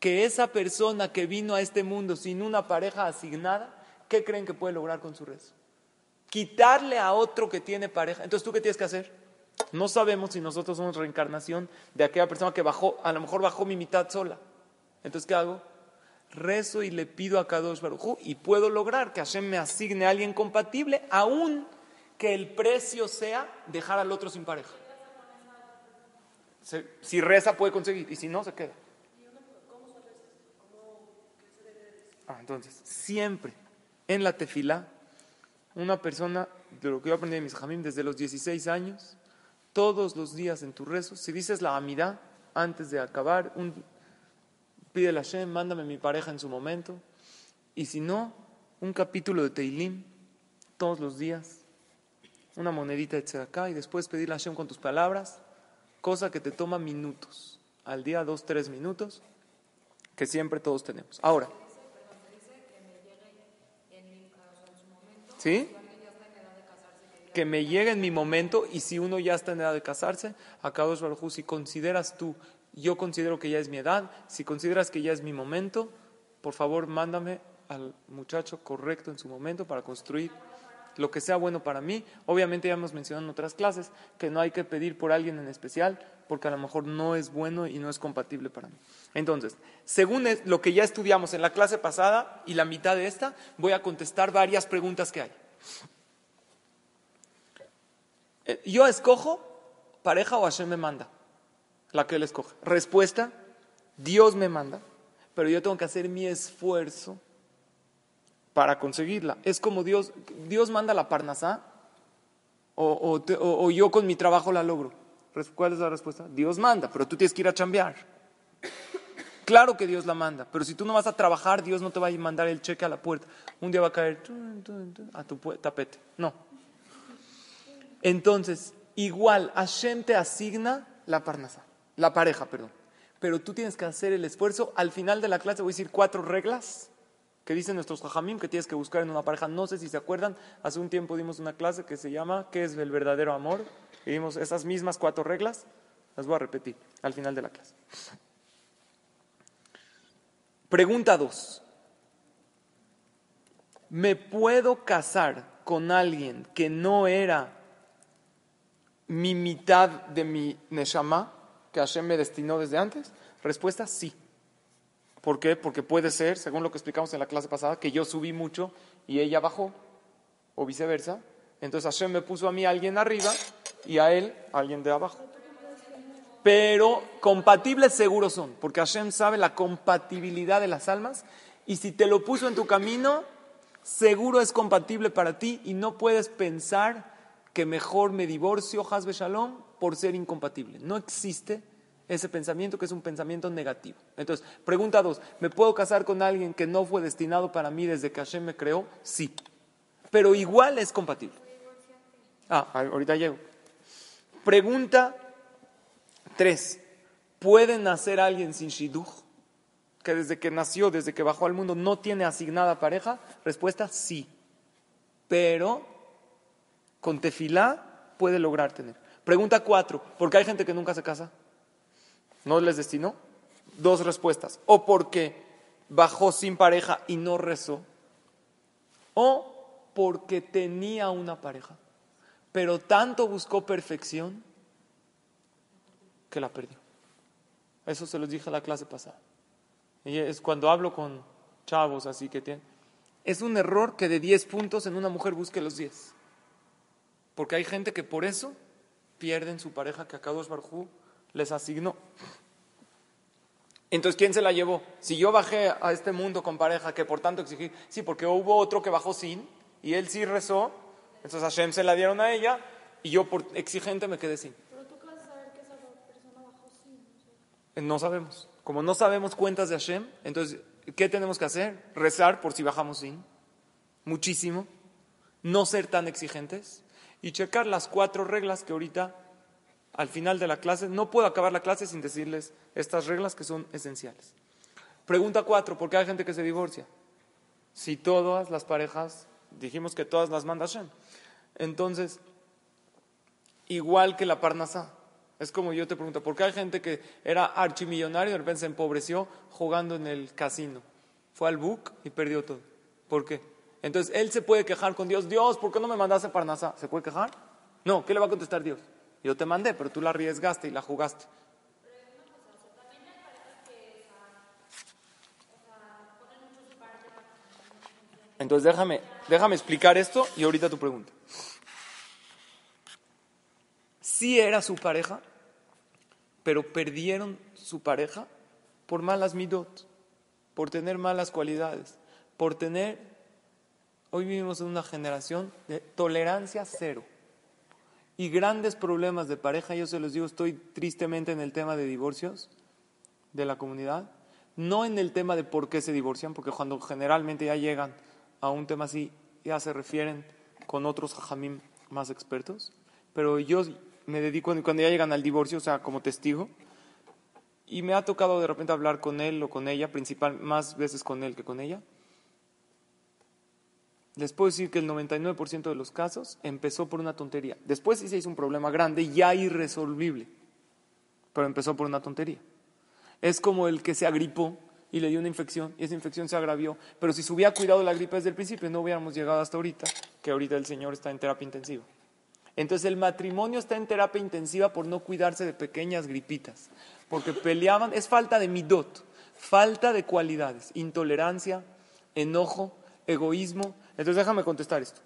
[0.00, 3.72] que esa persona que vino a este mundo sin una pareja asignada,
[4.08, 5.52] ¿qué creen que puede lograr con su rezo?
[6.28, 8.24] Quitarle a otro que tiene pareja.
[8.24, 9.21] Entonces, ¿tú qué tienes que hacer?
[9.70, 13.64] No sabemos si nosotros somos reencarnación de aquella persona que bajó, a lo mejor bajó
[13.64, 14.38] mi mitad sola.
[15.04, 15.60] Entonces, ¿qué hago?
[16.32, 20.10] rezo y le pido a Kadosh Baruj y puedo lograr que Hashem me asigne a
[20.10, 21.66] alguien compatible, aún
[22.18, 24.72] que el precio sea dejar al otro sin pareja.
[27.00, 28.72] si reza puede conseguir y si no se queda.
[32.28, 33.52] Ah, entonces, siempre
[34.08, 34.88] en la tefila,
[35.74, 36.48] una persona,
[36.80, 39.16] de lo que yo aprendí de mis jamim desde los 16 años,
[39.72, 42.20] todos los días en tu rezo, si dices la amidad
[42.54, 43.82] antes de acabar, un,
[44.92, 46.98] pide la Shem, mándame mi pareja en su momento,
[47.74, 48.32] y si no,
[48.80, 50.04] un capítulo de Teilim
[50.76, 51.60] todos los días,
[52.56, 55.40] una monedita de acá y después pedir la Shem con tus palabras,
[56.00, 59.22] cosa que te toma minutos, al día dos, tres minutos,
[60.16, 61.18] que siempre todos tenemos.
[61.22, 61.48] Ahora,
[65.42, 65.68] ¿Sí?
[67.32, 70.34] Que me llegue en mi momento y si uno ya está en edad de casarse,
[70.60, 70.84] acá
[71.28, 72.34] si consideras tú,
[72.74, 75.90] yo considero que ya es mi edad, si consideras que ya es mi momento,
[76.40, 80.30] por favor mándame al muchacho correcto en su momento para construir
[80.96, 82.04] lo que sea bueno para mí.
[82.26, 85.48] Obviamente ya hemos mencionado en otras clases que no hay que pedir por alguien en
[85.48, 88.74] especial porque a lo mejor no es bueno y no es compatible para mí.
[89.14, 93.34] Entonces, según lo que ya estudiamos en la clase pasada y la mitad de esta,
[93.58, 95.32] voy a contestar varias preguntas que hay.
[98.46, 99.40] Eh, yo escojo
[100.02, 101.08] pareja o Hashem me manda,
[101.92, 102.54] la que él escoge.
[102.62, 103.30] Respuesta,
[103.96, 104.80] Dios me manda,
[105.34, 107.18] pero yo tengo que hacer mi esfuerzo
[108.52, 109.38] para conseguirla.
[109.44, 110.12] Es como Dios,
[110.48, 111.62] Dios manda la parnasá
[112.74, 114.92] o, o yo con mi trabajo la logro.
[115.54, 116.26] ¿Cuál es la respuesta?
[116.28, 117.94] Dios manda, pero tú tienes que ir a chambear.
[119.44, 121.98] Claro que Dios la manda, pero si tú no vas a trabajar, Dios no te
[121.98, 123.26] va a mandar el cheque a la puerta.
[123.60, 124.22] Un día va a caer
[125.14, 125.98] a tu tapete.
[126.16, 126.32] No.
[128.02, 131.64] Entonces, igual, Hashem te asigna la parnasa,
[131.96, 132.70] la pareja, perdón.
[133.20, 134.72] Pero tú tienes que hacer el esfuerzo.
[134.74, 136.90] Al final de la clase voy a decir cuatro reglas
[137.44, 139.46] que dicen nuestros jajamim que tienes que buscar en una pareja.
[139.46, 142.64] No sé si se acuerdan, hace un tiempo dimos una clase que se llama ¿Qué
[142.64, 143.64] es el verdadero amor?
[144.04, 145.66] Y vimos esas mismas cuatro reglas.
[146.16, 147.74] Las voy a repetir al final de la clase.
[150.68, 151.62] Pregunta 2.
[153.90, 157.61] ¿Me puedo casar con alguien que no era
[159.12, 161.32] mi mitad de mi neshama,
[161.72, 163.12] que Hashem me destinó desde antes?
[163.42, 164.12] Respuesta, sí.
[165.20, 165.54] ¿Por qué?
[165.54, 168.72] Porque puede ser, según lo que explicamos en la clase pasada, que yo subí mucho
[169.06, 169.72] y ella bajó,
[170.54, 171.20] o viceversa.
[171.60, 173.32] Entonces Hashem me puso a mí alguien arriba
[173.86, 175.18] y a él alguien de abajo
[176.42, 181.24] pero compatibles seguros son, porque Hashem sabe la compatibilidad de las almas
[181.66, 183.22] y si te lo puso en tu camino,
[183.82, 187.11] seguro es compatible para ti y no puedes pensar
[187.52, 190.78] que mejor me divorcio, Hasbe Shalom, por ser incompatible.
[190.78, 191.62] No existe
[192.08, 193.98] ese pensamiento que es un pensamiento negativo.
[194.16, 198.10] Entonces, pregunta dos, ¿me puedo casar con alguien que no fue destinado para mí desde
[198.12, 198.86] que Hashem me creó?
[199.02, 199.34] Sí,
[200.10, 201.36] pero igual es compatible.
[202.48, 203.36] Ah, ahorita llego.
[204.44, 205.16] Pregunta
[206.36, 206.80] Tres,
[207.38, 209.08] ¿puede nacer alguien sin shidduch?
[210.02, 213.20] Que desde que nació, desde que bajó al mundo, no tiene asignada pareja.
[213.44, 214.28] Respuesta, sí.
[215.28, 215.86] Pero
[217.02, 218.94] con tefilá puede lograr tener.
[219.24, 221.30] Pregunta cuatro, ¿por qué hay gente que nunca se casa?
[222.44, 223.14] ¿No les destinó?
[223.76, 224.60] Dos respuestas.
[224.66, 225.42] O porque
[225.88, 227.82] bajó sin pareja y no rezó.
[229.14, 231.76] O porque tenía una pareja,
[232.52, 234.42] pero tanto buscó perfección
[236.30, 236.78] que la perdió.
[237.84, 239.18] Eso se los dije a la clase pasada.
[240.04, 241.20] Y es cuando hablo con
[241.66, 242.64] chavos así que tienen.
[243.24, 246.14] Es un error que de 10 puntos en una mujer busque los 10.
[247.34, 248.52] Porque hay gente que por eso
[249.18, 250.88] pierden su pareja que a Kadosh Barjú
[251.32, 251.96] les asignó.
[253.90, 254.82] Entonces, ¿quién se la llevó?
[255.00, 258.56] Si yo bajé a este mundo con pareja que por tanto exigí, sí, porque hubo
[258.56, 259.46] otro que bajó sin
[259.82, 260.72] y él sí rezó,
[261.16, 262.58] entonces Hashem se la dieron a ella
[263.02, 264.54] y yo por exigente me quedé sin.
[267.76, 268.48] No sabemos.
[268.64, 270.60] Como no sabemos cuentas de Hashem, entonces,
[270.94, 271.82] ¿qué tenemos que hacer?
[271.94, 273.24] Rezar por si bajamos sin.
[274.04, 274.66] Muchísimo.
[275.42, 276.81] No ser tan exigentes.
[277.22, 279.14] Y checar las cuatro reglas que ahorita,
[279.94, 283.44] al final de la clase, no puedo acabar la clase sin decirles estas reglas que
[283.44, 284.34] son esenciales.
[285.06, 286.86] Pregunta cuatro, ¿por qué hay gente que se divorcia?
[287.74, 289.26] Si todas las parejas,
[289.58, 290.88] dijimos que todas las manda Hashem.
[291.56, 292.20] Entonces,
[293.68, 294.92] igual que la Parnasá,
[295.38, 298.60] es como yo te pregunto, ¿por qué hay gente que era archimillonario y de repente
[298.60, 300.82] se empobreció jugando en el casino?
[301.34, 302.60] Fue al book y perdió todo.
[303.08, 303.51] ¿Por qué?
[303.82, 305.28] Entonces él se puede quejar con Dios.
[305.28, 306.74] Dios, ¿por qué no me mandaste para NASA?
[306.78, 307.30] ¿Se puede quejar?
[307.84, 308.78] No, ¿qué le va a contestar Dios?
[309.24, 311.26] Yo te mandé, pero tú la arriesgaste y la jugaste.
[318.38, 321.12] Entonces déjame, déjame explicar esto y ahorita tu pregunta.
[324.00, 325.20] sí era su pareja,
[326.42, 328.26] pero perdieron su pareja
[328.86, 329.86] por malas midot,
[330.54, 331.96] por tener malas cualidades,
[332.36, 332.98] por tener,
[334.14, 337.02] hoy vivimos en una generación de tolerancia cero
[338.18, 339.74] y grandes problemas de pareja.
[339.74, 342.50] Yo se los digo, estoy tristemente en el tema de divorcios
[343.32, 344.10] de la comunidad,
[344.54, 347.94] no en el tema de por qué se divorcian, porque cuando generalmente ya llegan
[348.42, 349.10] a un tema así,
[349.44, 350.26] ya se refieren
[350.66, 352.70] con otros hajamim más expertos,
[353.14, 353.62] pero yo
[354.04, 356.50] me dedico cuando ya llegan al divorcio, o sea, como testigo,
[357.66, 361.02] y me ha tocado de repente hablar con él o con ella, principal, más veces
[361.02, 361.80] con él que con ella.
[364.16, 367.56] Les puedo decir que el 99% de los casos empezó por una tontería.
[367.64, 370.28] Después sí se hizo un problema grande, ya irresoluble,
[371.32, 372.38] pero empezó por una tontería.
[373.22, 374.58] Es como el que se agripó
[374.90, 377.82] y le dio una infección y esa infección se agravió, pero si se hubiera cuidado
[377.82, 379.86] la gripe desde el principio no hubiéramos llegado hasta ahorita,
[380.22, 381.82] que ahorita el Señor está en terapia intensiva.
[382.54, 386.68] Entonces el matrimonio está en terapia intensiva por no cuidarse de pequeñas gripitas,
[387.08, 391.64] porque peleaban, es falta de midot, falta de cualidades, intolerancia,
[392.14, 393.74] enojo, egoísmo.
[393.92, 395.00] Entonces déjame contestar esto.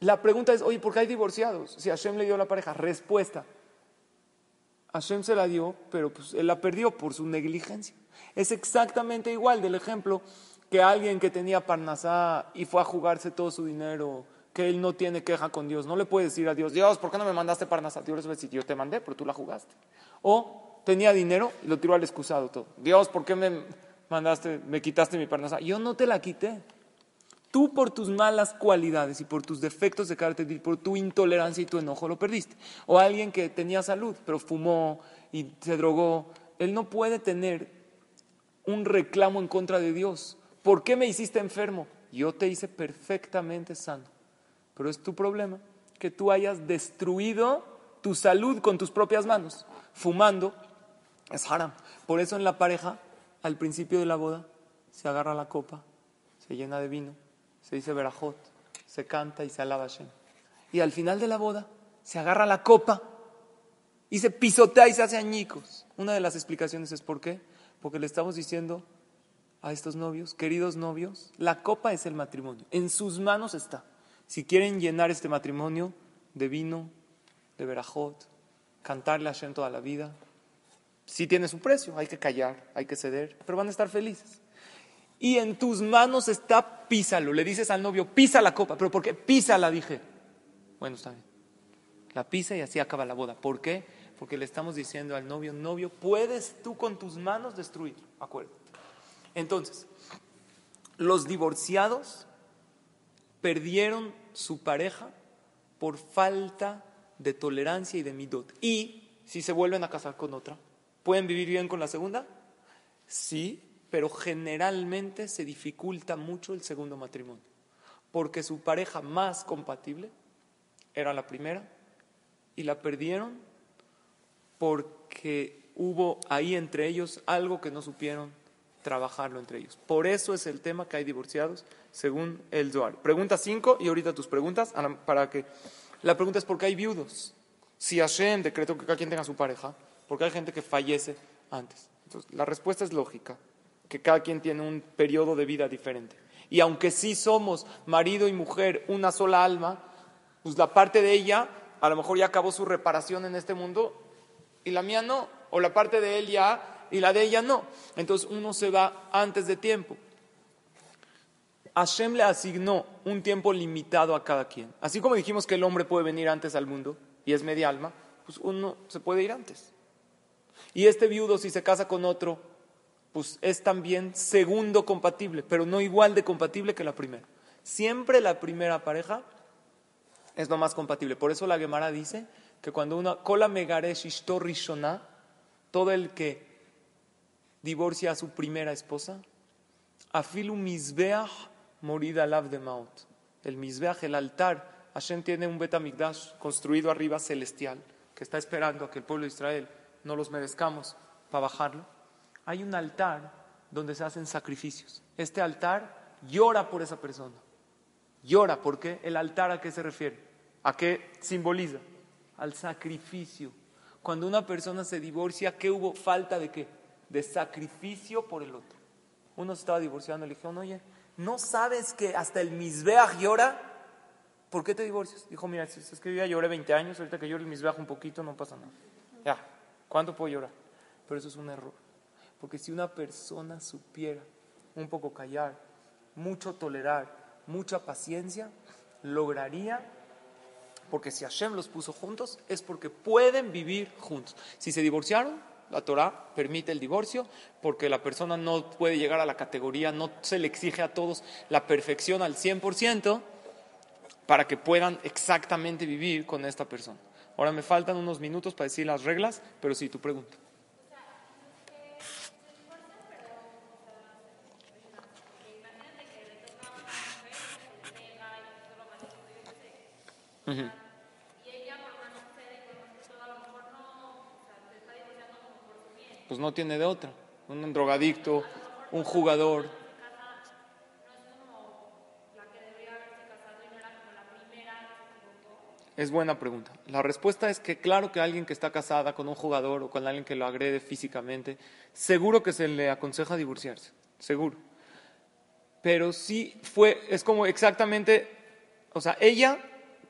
[0.00, 1.76] La pregunta es, oye, ¿por qué hay divorciados?
[1.78, 3.44] Si Hashem le dio la pareja, respuesta.
[4.92, 7.94] Hashem se la dio, pero pues él la perdió por su negligencia.
[8.34, 10.22] Es exactamente igual del ejemplo
[10.70, 14.94] que alguien que tenía Parnasá y fue a jugarse todo su dinero que él no
[14.94, 15.86] tiene queja con Dios.
[15.86, 18.34] No le puede decir a Dios, Dios, ¿por qué no me mandaste para Dios le
[18.34, 19.74] va yo te mandé, pero tú la jugaste.
[20.22, 22.66] O tenía dinero y lo tiró al excusado todo.
[22.76, 23.62] Dios, ¿por qué me
[24.08, 25.60] mandaste, me quitaste mi parnasa?
[25.60, 26.60] Yo no te la quité.
[27.50, 31.62] Tú por tus malas cualidades y por tus defectos de carácter y por tu intolerancia
[31.62, 32.56] y tu enojo lo perdiste.
[32.86, 35.00] O alguien que tenía salud, pero fumó
[35.32, 36.32] y se drogó.
[36.58, 37.72] Él no puede tener
[38.64, 40.36] un reclamo en contra de Dios.
[40.62, 41.88] ¿Por qué me hiciste enfermo?
[42.12, 44.04] Yo te hice perfectamente sano.
[44.74, 45.58] Pero es tu problema
[45.98, 47.64] que tú hayas destruido
[48.00, 49.66] tu salud con tus propias manos.
[49.92, 50.54] Fumando
[51.30, 51.72] es haram.
[52.06, 52.98] Por eso en la pareja,
[53.42, 54.46] al principio de la boda,
[54.90, 55.82] se agarra la copa,
[56.38, 57.14] se llena de vino,
[57.70, 58.36] se dice verajot,
[58.84, 60.08] se canta y se alaba Hashem.
[60.72, 61.68] Y al final de la boda,
[62.02, 63.02] se agarra la copa
[64.10, 65.86] y se pisotea y se hace añicos.
[65.96, 67.40] Una de las explicaciones es por qué.
[67.80, 68.84] Porque le estamos diciendo
[69.62, 72.66] a estos novios, queridos novios, la copa es el matrimonio.
[72.72, 73.84] En sus manos está.
[74.26, 75.94] Si quieren llenar este matrimonio
[76.34, 76.90] de vino,
[77.56, 78.28] de verajot,
[78.82, 80.12] cantarle a Hashem toda la vida,
[81.06, 84.39] sí tiene su precio, hay que callar, hay que ceder, pero van a estar felices.
[85.20, 87.32] Y en tus manos está písalo.
[87.32, 89.14] Le dices al novio, pisa la copa, pero ¿por qué?
[89.14, 90.00] Písala, dije.
[90.80, 91.22] Bueno, está bien.
[92.14, 93.34] La pisa y así acaba la boda.
[93.34, 93.84] ¿Por qué?
[94.18, 97.94] Porque le estamos diciendo al novio, novio, puedes tú con tus manos destruir.
[98.18, 98.56] Acuérdate.
[99.34, 99.86] Entonces,
[100.96, 102.26] los divorciados
[103.40, 105.10] perdieron su pareja
[105.78, 106.84] por falta
[107.18, 108.52] de tolerancia y de midot.
[108.60, 110.56] Y si se vuelven a casar con otra,
[111.02, 112.26] ¿pueden vivir bien con la segunda?
[113.06, 117.42] Sí, pero generalmente se dificulta mucho el segundo matrimonio,
[118.12, 120.10] porque su pareja más compatible
[120.94, 121.68] era la primera
[122.56, 123.38] y la perdieron
[124.58, 128.32] porque hubo ahí entre ellos algo que no supieron
[128.82, 129.78] trabajarlo entre ellos.
[129.86, 132.96] Por eso es el tema que hay divorciados, según el Zohar.
[132.96, 134.72] Pregunta 5 y ahorita tus preguntas,
[135.04, 135.44] para que...
[136.02, 137.34] La pregunta es por qué hay viudos.
[137.76, 139.74] Si Hashem decretó que cada quien tenga su pareja,
[140.08, 141.16] porque hay gente que fallece
[141.50, 141.88] antes.
[142.06, 143.36] Entonces, la respuesta es lógica,
[143.90, 146.16] que cada quien tiene un periodo de vida diferente.
[146.48, 149.82] Y aunque sí somos marido y mujer, una sola alma,
[150.44, 151.48] pues la parte de ella
[151.80, 154.00] a lo mejor ya acabó su reparación en este mundo
[154.64, 157.64] y la mía no, o la parte de él ya y la de ella no.
[157.96, 159.96] Entonces uno se va antes de tiempo.
[161.74, 164.72] Hashem le asignó un tiempo limitado a cada quien.
[164.80, 167.92] Así como dijimos que el hombre puede venir antes al mundo y es media alma,
[168.24, 169.72] pues uno se puede ir antes.
[170.74, 172.38] Y este viudo, si se casa con otro,
[173.12, 177.26] pues es también segundo compatible, pero no igual de compatible que la primera.
[177.62, 179.22] Siempre la primera pareja
[180.36, 181.16] es lo más compatible.
[181.16, 182.26] Por eso la Gemara dice
[182.60, 185.02] que cuando una kola megaresh rishona,
[185.70, 186.46] todo el que
[187.62, 189.20] divorcia a su primera esposa,
[190.12, 191.30] afilu misbeach
[191.82, 193.06] morida lav de maot.
[193.44, 197.78] El misbeach, el altar, Hashem tiene un betamigdash construido arriba celestial
[198.14, 199.68] que está esperando a que el pueblo de Israel
[200.04, 200.96] no los merezcamos
[201.30, 201.86] para bajarlo.
[202.50, 203.30] Hay un altar
[203.70, 205.04] donde se hacen sacrificios.
[205.16, 207.36] Este altar llora por esa persona.
[208.24, 208.98] Llora, ¿por qué?
[209.04, 210.18] ¿El altar a qué se refiere?
[210.64, 211.78] ¿A qué simboliza?
[212.38, 213.52] Al sacrificio.
[214.02, 215.94] Cuando una persona se divorcia, ¿qué hubo?
[215.94, 216.80] Falta de qué?
[217.08, 218.78] de sacrificio por el otro.
[219.36, 220.80] Uno se estaba divorciando, le dijeron, oye,
[221.16, 223.66] ¿no sabes que hasta el Misbeach llora?
[224.48, 225.28] ¿por qué te divorcias?
[225.28, 227.80] Dijo, mira, si es que yo ya lloré 20 años, ahorita que llore mis bajo
[227.80, 228.72] un poquito, no pasa nada.
[229.24, 229.38] Ya,
[229.88, 230.50] ¿cuánto puedo llorar?
[231.06, 231.72] Pero eso es un error.
[232.40, 234.22] Porque si una persona supiera
[234.74, 235.58] un poco callar,
[236.14, 237.06] mucho tolerar,
[237.46, 238.50] mucha paciencia,
[239.02, 239.84] lograría,
[240.90, 244.34] porque si Hashem los puso juntos, es porque pueden vivir juntos.
[244.58, 247.26] Si se divorciaron, la Torah permite el divorcio
[247.62, 251.22] porque la persona no puede llegar a la categoría, no se le exige a todos
[251.48, 253.20] la perfección al 100%
[254.26, 256.98] para que puedan exactamente vivir con esta persona.
[257.36, 260.36] Ahora me faltan unos minutos para decir las reglas, pero sí, tu pregunta.
[276.30, 277.10] Pues no tiene de otra.
[277.48, 278.44] Un drogadicto,
[278.92, 279.68] un jugador.
[285.96, 286.72] Es buena pregunta.
[286.86, 290.06] La respuesta es que claro que alguien que está casada con un jugador o con
[290.06, 291.58] alguien que lo agrede físicamente,
[291.92, 294.56] seguro que se le aconseja divorciarse, seguro.
[295.82, 298.30] Pero sí fue, es como exactamente,
[298.92, 299.58] o sea, ella,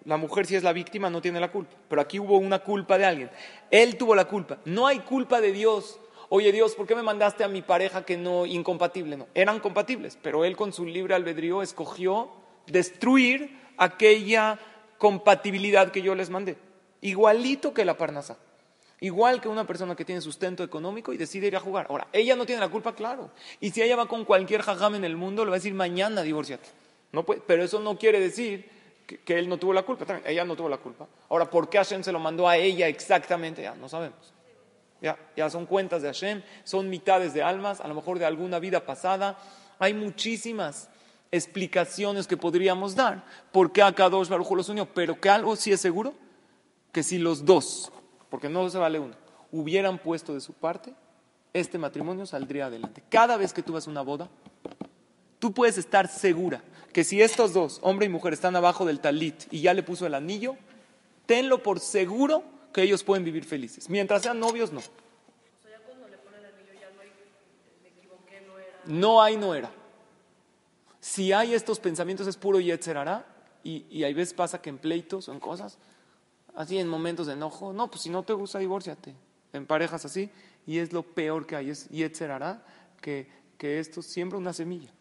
[0.04, 2.98] la mujer si es la víctima, no tiene la culpa, pero aquí hubo una culpa
[2.98, 3.30] de alguien.
[3.70, 4.58] Él tuvo la culpa.
[4.64, 8.16] No hay culpa de Dios oye Dios, ¿por qué me mandaste a mi pareja que
[8.16, 9.16] no incompatible?
[9.18, 12.30] No, eran compatibles, pero él con su libre albedrío escogió
[12.66, 14.58] destruir aquella
[14.96, 16.56] compatibilidad que yo les mandé.
[17.02, 18.38] Igualito que la parnasa.
[19.00, 21.86] Igual que una persona que tiene sustento económico y decide ir a jugar.
[21.88, 23.30] Ahora, ella no tiene la culpa, claro.
[23.58, 26.22] Y si ella va con cualquier jajam en el mundo, le va a decir mañana
[26.22, 26.68] divorciate.
[27.10, 28.68] No puede, pero eso no quiere decir
[29.18, 30.05] que, él no tuvo la culpa.
[30.05, 31.07] También, ella no tuvo la culpa.
[31.29, 33.62] Ahora, ¿por qué Hashem se lo mandó a ella exactamente?
[33.62, 34.33] Ya no sabemos.
[35.01, 38.59] Ya, ya son cuentas de Hashem, son mitades de almas, a lo mejor de alguna
[38.59, 39.38] vida pasada.
[39.79, 40.90] Hay muchísimas
[41.33, 45.81] explicaciones que podríamos dar por qué Akadosh Baruj los unió, pero que algo sí es
[45.81, 46.12] seguro,
[46.92, 47.90] que si los dos,
[48.29, 49.14] porque no se vale uno,
[49.51, 50.92] hubieran puesto de su parte,
[51.55, 53.03] este matrimonio saldría adelante.
[53.09, 54.29] Cada vez que tú vas a una boda,
[55.38, 59.44] tú puedes estar segura que si estos dos, hombre y mujer, están abajo del talit
[59.53, 60.57] y ya le puso el anillo,
[61.26, 63.88] tenlo por seguro que ellos pueden vivir felices.
[63.88, 64.81] Mientras sean novios, no.
[68.87, 69.70] No hay, no era.
[71.00, 73.24] Si hay estos pensamientos es puro Yetzerará
[73.62, 75.79] y, y hay veces pasa que en pleitos o en cosas,
[76.55, 79.14] así en momentos de enojo, no, pues si no te gusta, divórciate.
[79.53, 80.31] En parejas así,
[80.66, 82.64] y es lo peor que hay, es Yetzerará,
[83.00, 84.92] que, que esto siembra una semilla.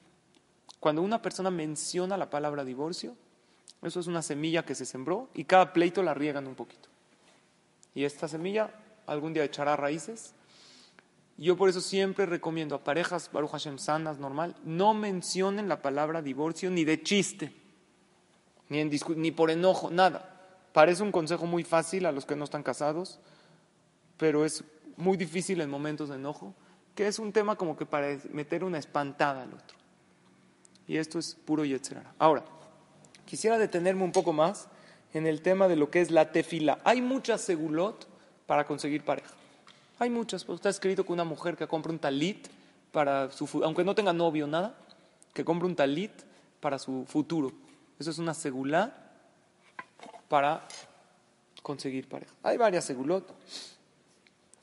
[0.79, 3.15] Cuando una persona menciona la palabra divorcio,
[3.81, 6.89] eso es una semilla que se sembró y cada pleito la riegan un poquito.
[7.93, 8.71] Y esta semilla
[9.07, 10.33] algún día echará raíces.
[11.37, 16.21] Yo por eso siempre recomiendo a parejas, Baruch Hashem, sanas, normal, no mencionen la palabra
[16.21, 17.53] divorcio ni de chiste,
[18.67, 20.35] ni, en ni por enojo, nada.
[20.73, 23.19] Parece un consejo muy fácil a los que no están casados,
[24.17, 24.63] pero es
[24.97, 26.53] muy difícil en momentos de enojo,
[26.93, 29.78] que es un tema como que para meter una espantada al otro.
[30.89, 32.11] Y esto es puro yetzerara.
[32.17, 32.43] Ahora,
[33.27, 34.67] quisiera detenerme un poco más
[35.13, 36.79] en el tema de lo que es la tefila.
[36.83, 38.07] Hay muchas segulot
[38.47, 39.29] para conseguir pareja.
[39.99, 40.43] Hay muchas.
[40.43, 42.47] Pues está escrito que una mujer que compra un talit
[42.91, 44.75] para su aunque no tenga novio nada,
[45.31, 46.11] que compra un talit
[46.59, 47.51] para su futuro.
[47.99, 49.11] Eso es una segulá
[50.27, 50.67] para
[51.61, 52.33] conseguir pareja.
[52.41, 53.31] Hay varias segulot.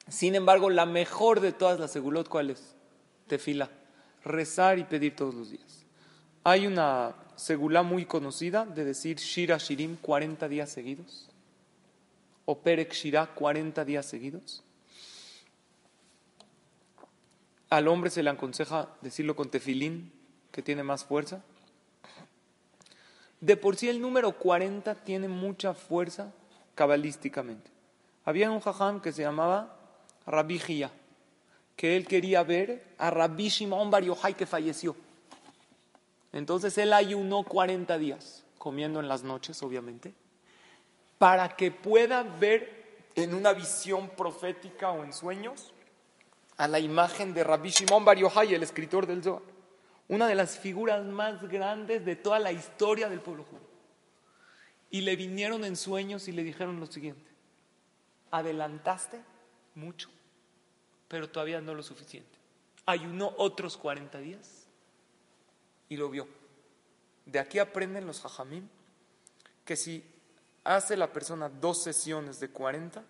[0.08, 2.74] Sin embargo, la mejor de todas las segulot, ¿cuál es?
[3.28, 3.70] Tefila.
[4.24, 5.85] Rezar y pedir todos los días.
[6.48, 11.28] Hay una segulá muy conocida de decir Shira Shirim 40 días seguidos,
[12.44, 14.62] o Perek Shira 40 días seguidos.
[17.68, 20.12] Al hombre se le aconseja decirlo con tefilín,
[20.52, 21.42] que tiene más fuerza.
[23.40, 26.32] De por sí el número 40 tiene mucha fuerza
[26.76, 27.68] cabalísticamente.
[28.24, 29.76] Había un jajam que se llamaba
[30.26, 30.60] Rabbi
[31.74, 34.04] que él quería ver a Rabbi Shimon Bar
[34.36, 34.94] que falleció.
[36.36, 40.12] Entonces él ayunó 40 días, comiendo en las noches, obviamente,
[41.16, 45.72] para que pueda ver en una visión profética o en sueños
[46.58, 49.40] a la imagen de Rabbi Shimon Bar el escritor del Zohar,
[50.08, 53.66] una de las figuras más grandes de toda la historia del pueblo judío.
[54.90, 57.30] Y le vinieron en sueños y le dijeron lo siguiente,
[58.30, 59.22] adelantaste
[59.74, 60.10] mucho,
[61.08, 62.38] pero todavía no lo suficiente.
[62.84, 64.55] Ayunó otros 40 días
[65.88, 66.26] y lo vio.
[67.24, 68.68] De aquí aprenden los hajamim
[69.64, 70.04] que si
[70.64, 73.02] hace la persona dos sesiones de 40,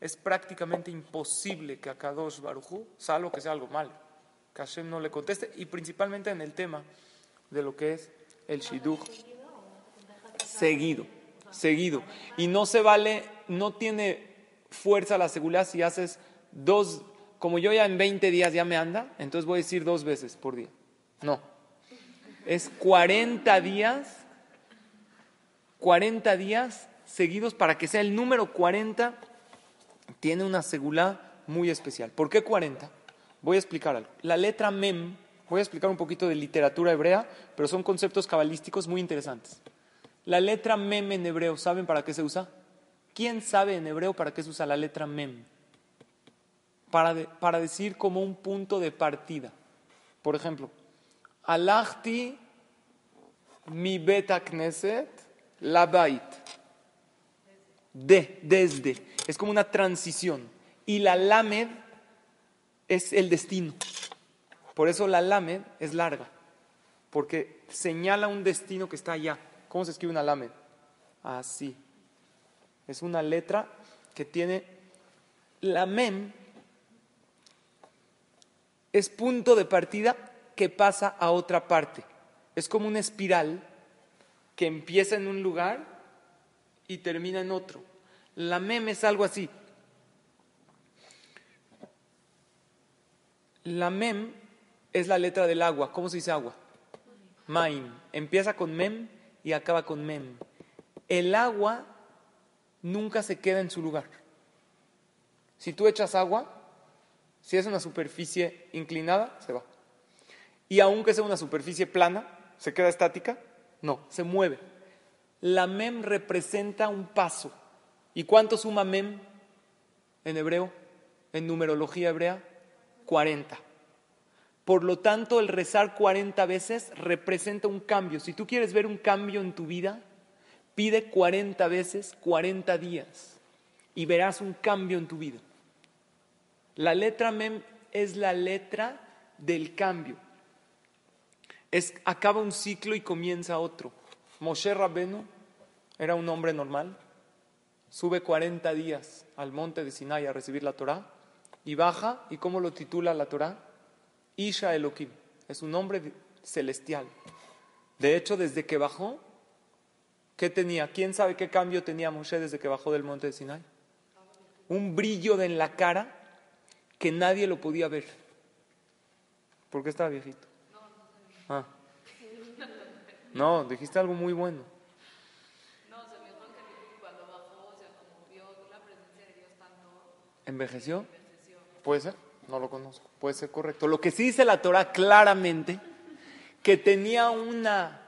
[0.00, 3.92] es prácticamente imposible que a Kadosh Baruchu, salvo que sea algo malo,
[4.52, 6.82] que Hashem no le conteste, y principalmente en el tema
[7.50, 8.10] de lo que es
[8.48, 9.08] el Shidduch.
[10.44, 11.06] seguido,
[11.50, 12.02] seguido.
[12.36, 14.26] Y no se vale, no tiene
[14.70, 16.18] fuerza la seguridad si haces
[16.50, 17.02] dos,
[17.38, 20.36] como yo ya en 20 días ya me anda, entonces voy a decir dos veces
[20.36, 20.68] por día.
[21.22, 21.40] No.
[22.46, 24.16] Es 40 días,
[25.78, 29.14] 40 días seguidos para que sea el número 40,
[30.20, 32.10] tiene una segula muy especial.
[32.10, 32.90] ¿Por qué 40?
[33.42, 34.08] Voy a explicar algo.
[34.22, 35.14] La letra mem,
[35.48, 39.60] voy a explicar un poquito de literatura hebrea, pero son conceptos cabalísticos muy interesantes.
[40.24, 42.48] La letra mem en hebreo, ¿saben para qué se usa?
[43.14, 45.44] ¿Quién sabe en hebreo para qué se usa la letra mem?
[46.90, 49.52] Para, para decir como un punto de partida.
[50.22, 50.70] Por ejemplo,
[51.44, 52.38] alachti
[53.66, 55.08] mi beta kneset
[55.60, 56.22] la bait.
[57.92, 58.96] De, desde.
[59.26, 60.48] Es como una transición.
[60.86, 61.68] Y la lamed
[62.88, 63.74] es el destino.
[64.74, 66.28] Por eso la lamed es larga.
[67.10, 69.38] Porque señala un destino que está allá.
[69.68, 70.50] ¿Cómo se escribe una lamed?
[71.22, 71.76] Así.
[72.88, 73.68] Es una letra
[74.14, 74.64] que tiene
[75.60, 76.32] la mem.
[78.92, 82.04] Es punto de partida que pasa a otra parte.
[82.54, 83.62] Es como una espiral
[84.56, 85.84] que empieza en un lugar
[86.86, 87.82] y termina en otro.
[88.34, 89.48] La mem es algo así.
[93.64, 94.32] La mem
[94.92, 95.92] es la letra del agua.
[95.92, 96.54] ¿Cómo se dice agua?
[97.46, 97.92] Maim.
[98.12, 99.08] Empieza con mem
[99.44, 100.36] y acaba con mem.
[101.08, 101.86] El agua
[102.82, 104.06] nunca se queda en su lugar.
[105.58, 106.62] Si tú echas agua,
[107.40, 109.62] si es una superficie inclinada, se va.
[110.72, 113.38] Y aunque sea una superficie plana, ¿se queda estática?
[113.82, 114.58] No, se mueve.
[115.42, 117.52] La mem representa un paso.
[118.14, 119.20] ¿Y cuánto suma mem
[120.24, 120.72] en hebreo,
[121.34, 122.42] en numerología hebrea?
[123.04, 123.58] 40.
[124.64, 128.18] Por lo tanto, el rezar 40 veces representa un cambio.
[128.18, 130.00] Si tú quieres ver un cambio en tu vida,
[130.74, 133.38] pide 40 veces 40 días
[133.94, 135.38] y verás un cambio en tu vida.
[136.76, 137.60] La letra mem
[137.90, 138.98] es la letra
[139.36, 140.16] del cambio.
[142.04, 143.92] Acaba un ciclo y comienza otro.
[144.40, 145.24] Moshe Rabenu
[145.98, 146.96] era un hombre normal,
[147.88, 151.06] sube 40 días al monte de Sinai a recibir la Torah
[151.64, 153.58] y baja, ¿y cómo lo titula la Torah?
[154.36, 155.10] Isha Elohim,
[155.48, 156.12] es un hombre
[156.42, 157.06] celestial.
[157.98, 159.20] De hecho, desde que bajó,
[160.36, 160.90] ¿qué tenía?
[160.90, 163.62] ¿Quién sabe qué cambio tenía Moshe desde que bajó del monte de Sinai?
[164.68, 166.40] Un brillo en la cara
[166.98, 168.06] que nadie lo podía ver.
[169.70, 170.48] ¿Por qué estaba viejito?
[171.52, 171.64] Ah.
[173.34, 174.62] No, dijiste algo muy bueno.
[180.46, 181.04] ¿Envejeció?
[181.84, 182.14] Puede ser,
[182.48, 183.86] no lo conozco, puede ser correcto.
[183.86, 185.78] Lo que sí dice la Torah claramente,
[186.62, 188.00] que tenía una,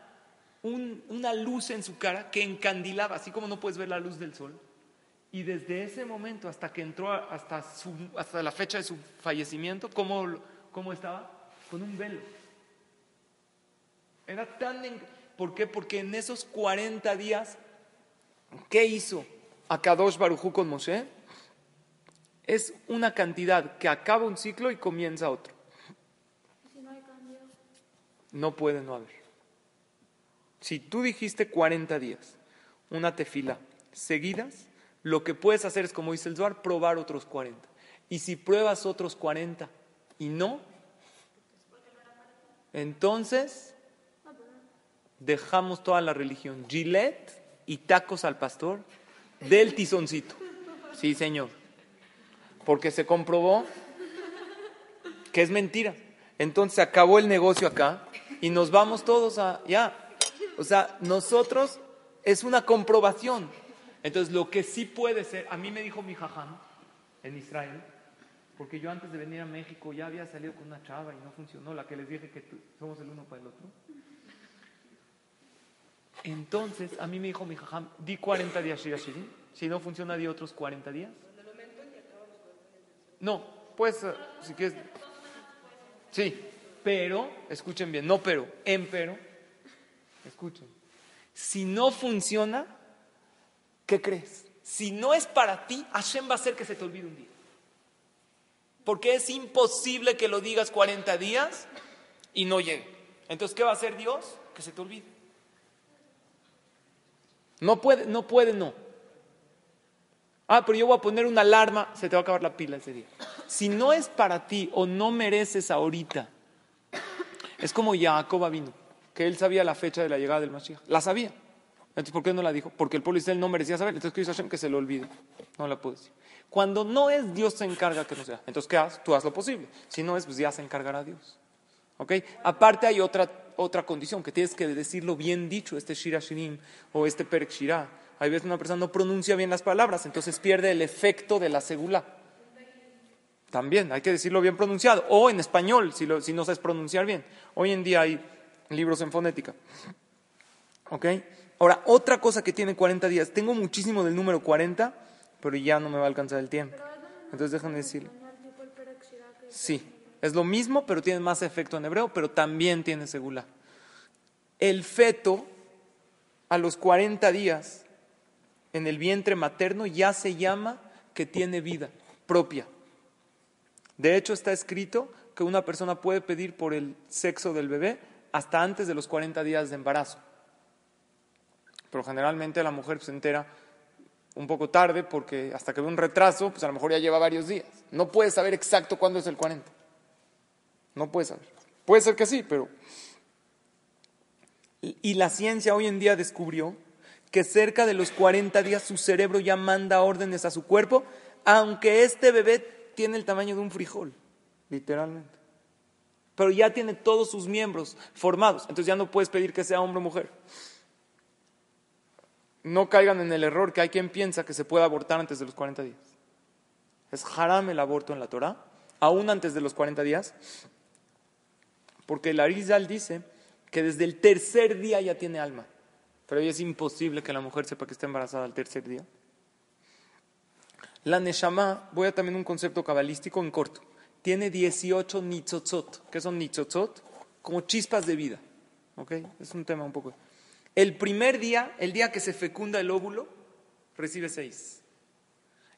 [0.62, 4.34] una luz en su cara que encandilaba, así como no puedes ver la luz del
[4.34, 4.59] sol.
[5.32, 9.90] Y desde ese momento hasta que entró, hasta, su, hasta la fecha de su fallecimiento,
[9.90, 10.38] ¿cómo,
[10.72, 11.30] cómo estaba?
[11.70, 12.20] Con un velo.
[14.27, 14.83] Era tan...
[15.37, 15.66] ¿Por qué?
[15.66, 17.59] Porque en esos 40 días,
[18.68, 19.27] ¿qué hizo
[19.68, 21.07] Akadosh Barujú con Moshe?
[22.47, 25.55] es una cantidad que acaba un ciclo y comienza otro.
[28.33, 29.22] no puede no haber.
[30.61, 32.37] Si tú dijiste 40 días,
[32.91, 33.59] una tefila
[33.93, 34.66] seguidas,
[35.05, 37.68] lo que puedes hacer es, como dice el Zohar, probar otros 40.
[38.09, 39.68] Y si pruebas otros 40
[40.18, 40.61] y no,
[42.72, 43.74] entonces
[45.21, 46.67] dejamos toda la religión.
[46.69, 48.81] Gilet y tacos al pastor
[49.41, 50.35] del tizoncito.
[50.93, 51.49] Sí, señor
[52.65, 53.65] porque se comprobó
[55.33, 55.95] que es mentira.
[56.39, 58.03] Entonces acabó el negocio acá
[58.41, 59.97] y nos vamos todos a ya.
[60.57, 61.81] O sea, nosotros
[62.23, 63.49] es una comprobación.
[64.03, 66.57] Entonces, lo que sí puede ser, a mí me dijo mi jajam
[67.23, 67.83] en Israel,
[68.59, 71.33] porque yo antes de venir a México ya había salido con una chava y no
[71.33, 72.45] funcionó, la que les dije que
[72.79, 73.67] somos el uno para el otro.
[76.25, 80.27] Entonces, a mí me dijo mi jajam, di 40 días Shirashirin, si no funciona, di
[80.27, 81.11] otros 40 días.
[83.20, 83.45] No,
[83.77, 84.05] pues,
[84.43, 84.75] si quieres.
[86.11, 86.41] Sí,
[86.83, 89.18] pero, escuchen bien, no pero, en pero,
[90.27, 90.66] escuchen.
[91.35, 92.66] Si no funciona,
[93.85, 94.47] ¿qué crees?
[94.62, 97.29] Si no es para ti, Hashem va a hacer que se te olvide un día.
[98.85, 101.66] Porque es imposible que lo digas 40 días
[102.33, 102.87] y no llegue.
[103.29, 104.39] Entonces, ¿qué va a hacer Dios?
[104.55, 105.14] Que se te olvide.
[107.61, 108.73] No puede, no puede, no.
[110.47, 112.77] Ah, pero yo voy a poner una alarma, se te va a acabar la pila
[112.77, 113.07] ese día.
[113.47, 116.29] Si no es para ti o no mereces ahorita,
[117.59, 118.73] es como Jacob vino,
[119.15, 120.81] que él sabía la fecha de la llegada del Mashiach.
[120.87, 121.33] La sabía.
[121.89, 122.71] Entonces, ¿por qué no la dijo?
[122.77, 123.95] Porque el pueblo Israel no merecía saber.
[123.95, 124.49] Entonces, ¿qué dice Hashem?
[124.49, 125.09] Que se lo olvide.
[125.59, 126.11] No la puedo decir.
[126.51, 128.41] Cuando no es, Dios se encarga que no sea.
[128.47, 129.03] Entonces, ¿qué haces?
[129.05, 129.69] Tú haz lo posible.
[129.89, 131.39] Si no es, pues ya se encargará Dios.
[131.99, 132.12] ¿Ok?
[132.42, 136.59] Aparte hay otra, otra condición, que tienes que decirlo bien dicho, este Shira Shirim
[136.92, 137.88] o este Perek Shira.
[138.18, 141.61] Hay veces una persona no pronuncia bien las palabras, entonces pierde el efecto de la
[141.61, 142.05] segula.
[143.51, 145.05] También hay que decirlo bien pronunciado.
[145.09, 147.24] O en español, si, lo, si no sabes pronunciar bien.
[147.55, 148.20] Hoy en día hay
[148.70, 149.55] libros en fonética.
[150.90, 151.07] ¿Ok?
[151.61, 153.30] Ahora, otra cosa que tiene 40 días.
[153.30, 154.92] Tengo muchísimo del número 40,
[155.40, 156.76] pero ya no me va a alcanzar el tiempo.
[157.26, 158.11] Entonces déjenme decir.
[159.49, 159.93] Sí,
[160.25, 163.45] es lo mismo, pero tiene más efecto en hebreo, pero también tiene segula.
[164.59, 165.45] El feto,
[166.49, 167.85] a los 40 días,
[168.72, 170.81] en el vientre materno, ya se llama
[171.12, 171.91] que tiene vida
[172.25, 172.66] propia.
[173.99, 177.99] De hecho, está escrito que una persona puede pedir por el sexo del bebé
[178.33, 180.20] hasta antes de los 40 días de embarazo.
[181.91, 183.47] Pero generalmente la mujer se entera
[184.37, 187.18] un poco tarde porque hasta que ve un retraso, pues a lo mejor ya lleva
[187.18, 187.66] varios días.
[187.91, 189.74] No puede saber exacto cuándo es el 40.
[190.95, 191.49] No puede saber.
[191.84, 192.68] Puede ser que sí, pero...
[194.80, 196.76] Y la ciencia hoy en día descubrió
[197.30, 201.05] que cerca de los 40 días su cerebro ya manda órdenes a su cuerpo,
[201.45, 202.59] aunque este bebé
[202.95, 204.12] tiene el tamaño de un frijol,
[204.70, 205.34] literalmente.
[206.36, 209.99] Pero ya tiene todos sus miembros formados, entonces ya no puedes pedir que sea hombre
[209.99, 210.30] o mujer.
[212.62, 215.47] No caigan en el error que hay quien piensa que se puede abortar antes de
[215.47, 215.97] los 40 días.
[217.11, 218.64] Es haram el aborto en la Torah,
[219.01, 220.34] aún antes de los 40 días,
[222.07, 223.23] porque el Arizal dice
[223.71, 225.67] que desde el tercer día ya tiene alma.
[226.27, 229.05] Pero es imposible que la mujer sepa que está embarazada al tercer día.
[231.05, 233.83] La Neshama, voy a también un concepto cabalístico en corto.
[234.23, 236.11] Tiene 18 nitzotzot.
[236.11, 237.03] ¿Qué son nitzotzot?
[237.43, 238.41] Como chispas de vida.
[238.97, 239.13] ¿Ok?
[239.39, 240.15] Es un tema un poco.
[240.75, 243.29] El primer día, el día que se fecunda el óvulo,
[243.97, 244.81] recibe seis.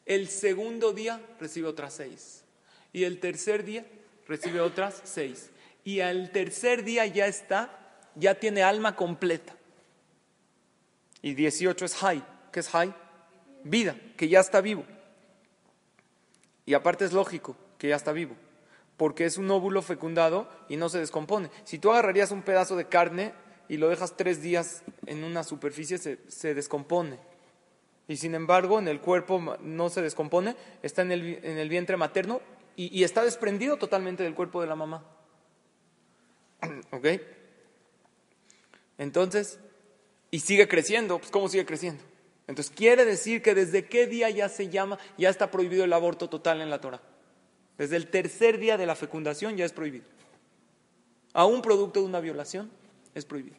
[0.04, 2.44] El segundo día recibe otras seis.
[2.92, 3.84] Y el tercer día
[4.28, 5.50] recibe otras seis.
[5.86, 7.70] Y al tercer día ya está,
[8.16, 9.54] ya tiene alma completa.
[11.22, 12.24] Y 18 es high.
[12.50, 12.92] ¿Qué es high?
[13.62, 14.84] Vida, que ya está vivo.
[16.64, 18.34] Y aparte es lógico que ya está vivo,
[18.96, 21.50] porque es un óvulo fecundado y no se descompone.
[21.62, 23.32] Si tú agarrarías un pedazo de carne
[23.68, 27.20] y lo dejas tres días en una superficie, se, descompone.
[28.08, 32.40] Y sin embargo, en el cuerpo no se descompone, está en el, vientre materno
[32.74, 35.04] y, y, está desprendido totalmente del cuerpo de la mamá.
[36.90, 37.06] ¿Ok?
[38.98, 39.58] Entonces,
[40.30, 42.02] y sigue creciendo, pues ¿cómo sigue creciendo?
[42.46, 46.28] Entonces quiere decir que desde qué día ya se llama, ya está prohibido el aborto
[46.28, 47.00] total en la Torah.
[47.76, 50.06] Desde el tercer día de la fecundación ya es prohibido.
[51.32, 52.70] A un producto de una violación
[53.14, 53.56] es prohibido.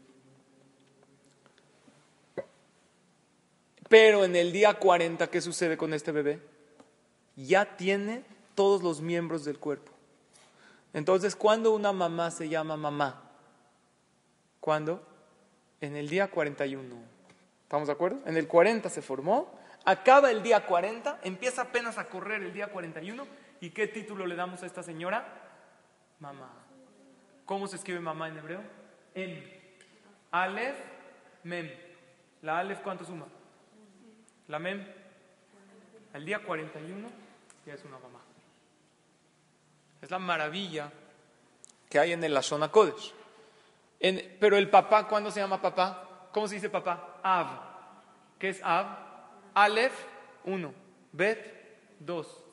[3.89, 6.39] Pero en el día 40, ¿qué sucede con este bebé?
[7.35, 8.23] Ya tiene
[8.55, 9.91] todos los miembros del cuerpo.
[10.93, 13.23] Entonces, ¿cuándo una mamá se llama mamá?
[14.59, 15.05] ¿Cuándo?
[15.81, 16.95] En el día 41.
[17.63, 18.19] ¿Estamos de acuerdo?
[18.25, 19.53] En el 40 se formó,
[19.85, 23.25] acaba el día 40, empieza apenas a correr el día 41.
[23.59, 25.25] ¿Y qué título le damos a esta señora?
[26.19, 26.49] Mamá.
[27.45, 28.61] ¿Cómo se escribe mamá en hebreo?
[29.15, 29.43] Em.
[30.31, 30.77] Alef,
[31.43, 31.69] mem.
[32.41, 33.25] ¿La Alef cuánto suma?
[34.47, 34.85] La mem.
[36.13, 37.07] El día 41
[37.65, 38.16] ya es una mamá.
[40.01, 40.91] Es la maravilla
[41.89, 43.13] que hay en el Lashon Kodesh.
[44.39, 46.29] pero el papá, ¿cuándo se llama papá?
[46.31, 47.19] ¿Cómo se dice papá?
[47.23, 47.47] Av.
[48.37, 48.85] ¿Qué es Av?
[49.53, 49.95] Aleph,
[50.45, 50.73] uno.
[51.11, 52.43] Bet, dos.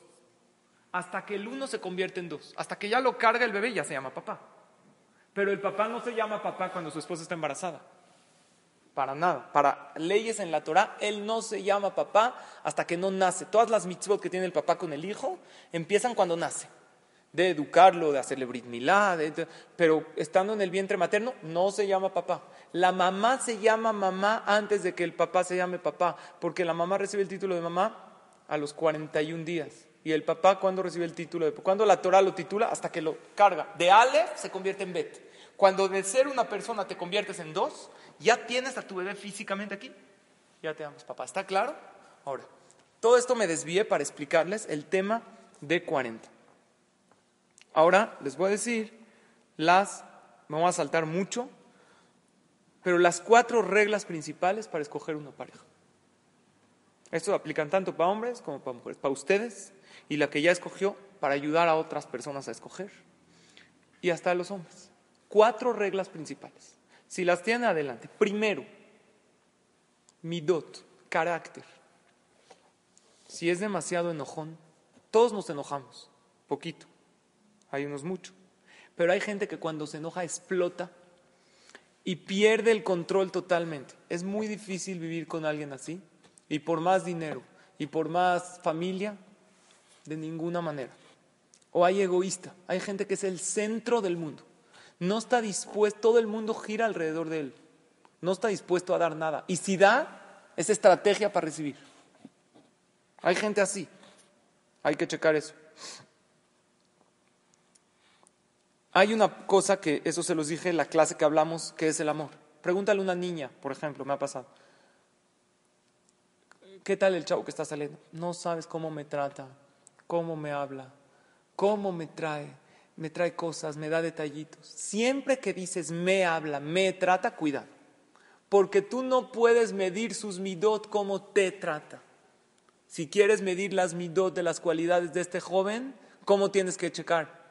[0.91, 2.53] Hasta que el uno se convierte en dos.
[2.57, 4.39] Hasta que ya lo carga el bebé, ya se llama papá.
[5.33, 7.81] Pero el papá no se llama papá cuando su esposa está embarazada.
[8.93, 9.51] Para nada.
[9.51, 12.33] Para leyes en la Torah, él no se llama papá
[12.63, 13.45] hasta que no nace.
[13.45, 15.37] Todas las mitzvot que tiene el papá con el hijo
[15.73, 16.69] empiezan cuando nace
[17.35, 19.17] de educarlo, de hacerle brit milá,
[19.75, 22.41] pero estando en el vientre materno no se llama papá.
[22.71, 26.73] La mamá se llama mamá antes de que el papá se llame papá, porque la
[26.73, 28.05] mamá recibe el título de mamá
[28.47, 29.85] a los 41 días.
[30.03, 32.67] Y el papá, ¿cuándo recibe el título de ¿Cuándo la Torah lo titula?
[32.67, 33.73] Hasta que lo carga.
[33.77, 35.19] De Ale se convierte en Bet.
[35.57, 39.73] Cuando de ser una persona te conviertes en dos, ya tienes a tu bebé físicamente
[39.73, 39.91] aquí.
[40.61, 41.25] Ya te llamas papá.
[41.25, 41.75] ¿Está claro?
[42.23, 42.43] Ahora,
[42.99, 45.23] todo esto me desvié para explicarles el tema
[45.61, 46.34] de 40.
[47.75, 48.97] Ahora les voy a decir
[49.57, 50.05] las,
[50.47, 51.49] me voy a saltar mucho,
[52.81, 55.65] pero las cuatro reglas principales para escoger una pareja.
[57.11, 59.73] Esto aplican tanto para hombres como para mujeres, para ustedes
[60.07, 62.91] y la que ya escogió para ayudar a otras personas a escoger.
[64.01, 64.89] Y hasta a los hombres.
[65.27, 66.77] Cuatro reglas principales.
[67.09, 68.07] Si las tienen adelante.
[68.07, 68.65] Primero,
[70.21, 71.65] midot, carácter.
[73.27, 74.57] Si es demasiado enojón,
[75.11, 76.09] todos nos enojamos,
[76.47, 76.87] poquito,
[77.75, 78.33] hay unos mucho,
[78.95, 80.91] pero hay gente que cuando se enoja explota
[82.03, 83.95] y pierde el control totalmente.
[84.09, 86.01] Es muy difícil vivir con alguien así
[86.47, 87.41] y por más dinero
[87.77, 89.17] y por más familia,
[90.05, 90.93] de ninguna manera.
[91.71, 94.43] O hay egoísta, hay gente que es el centro del mundo.
[94.99, 97.55] No está dispuesto, todo el mundo gira alrededor de él.
[98.21, 99.43] No está dispuesto a dar nada.
[99.47, 101.75] Y si da, es estrategia para recibir.
[103.21, 103.87] Hay gente así.
[104.83, 105.53] Hay que checar eso.
[108.97, 111.99] Hay una cosa que, eso se los dije en la clase que hablamos, que es
[111.99, 112.29] el amor.
[112.61, 114.45] Pregúntale a una niña, por ejemplo, me ha pasado.
[116.81, 117.99] ¿Qué tal el chavo que está saliendo?
[118.13, 119.49] No sabes cómo me trata,
[120.07, 120.93] cómo me habla,
[121.57, 122.47] cómo me trae,
[122.95, 124.65] me trae cosas, me da detallitos.
[124.65, 127.67] Siempre que dices me habla, me trata, cuidado.
[128.47, 132.01] Porque tú no puedes medir sus midot como te trata.
[132.87, 135.93] Si quieres medir las midot de las cualidades de este joven,
[136.23, 137.44] ¿cómo tienes que checar?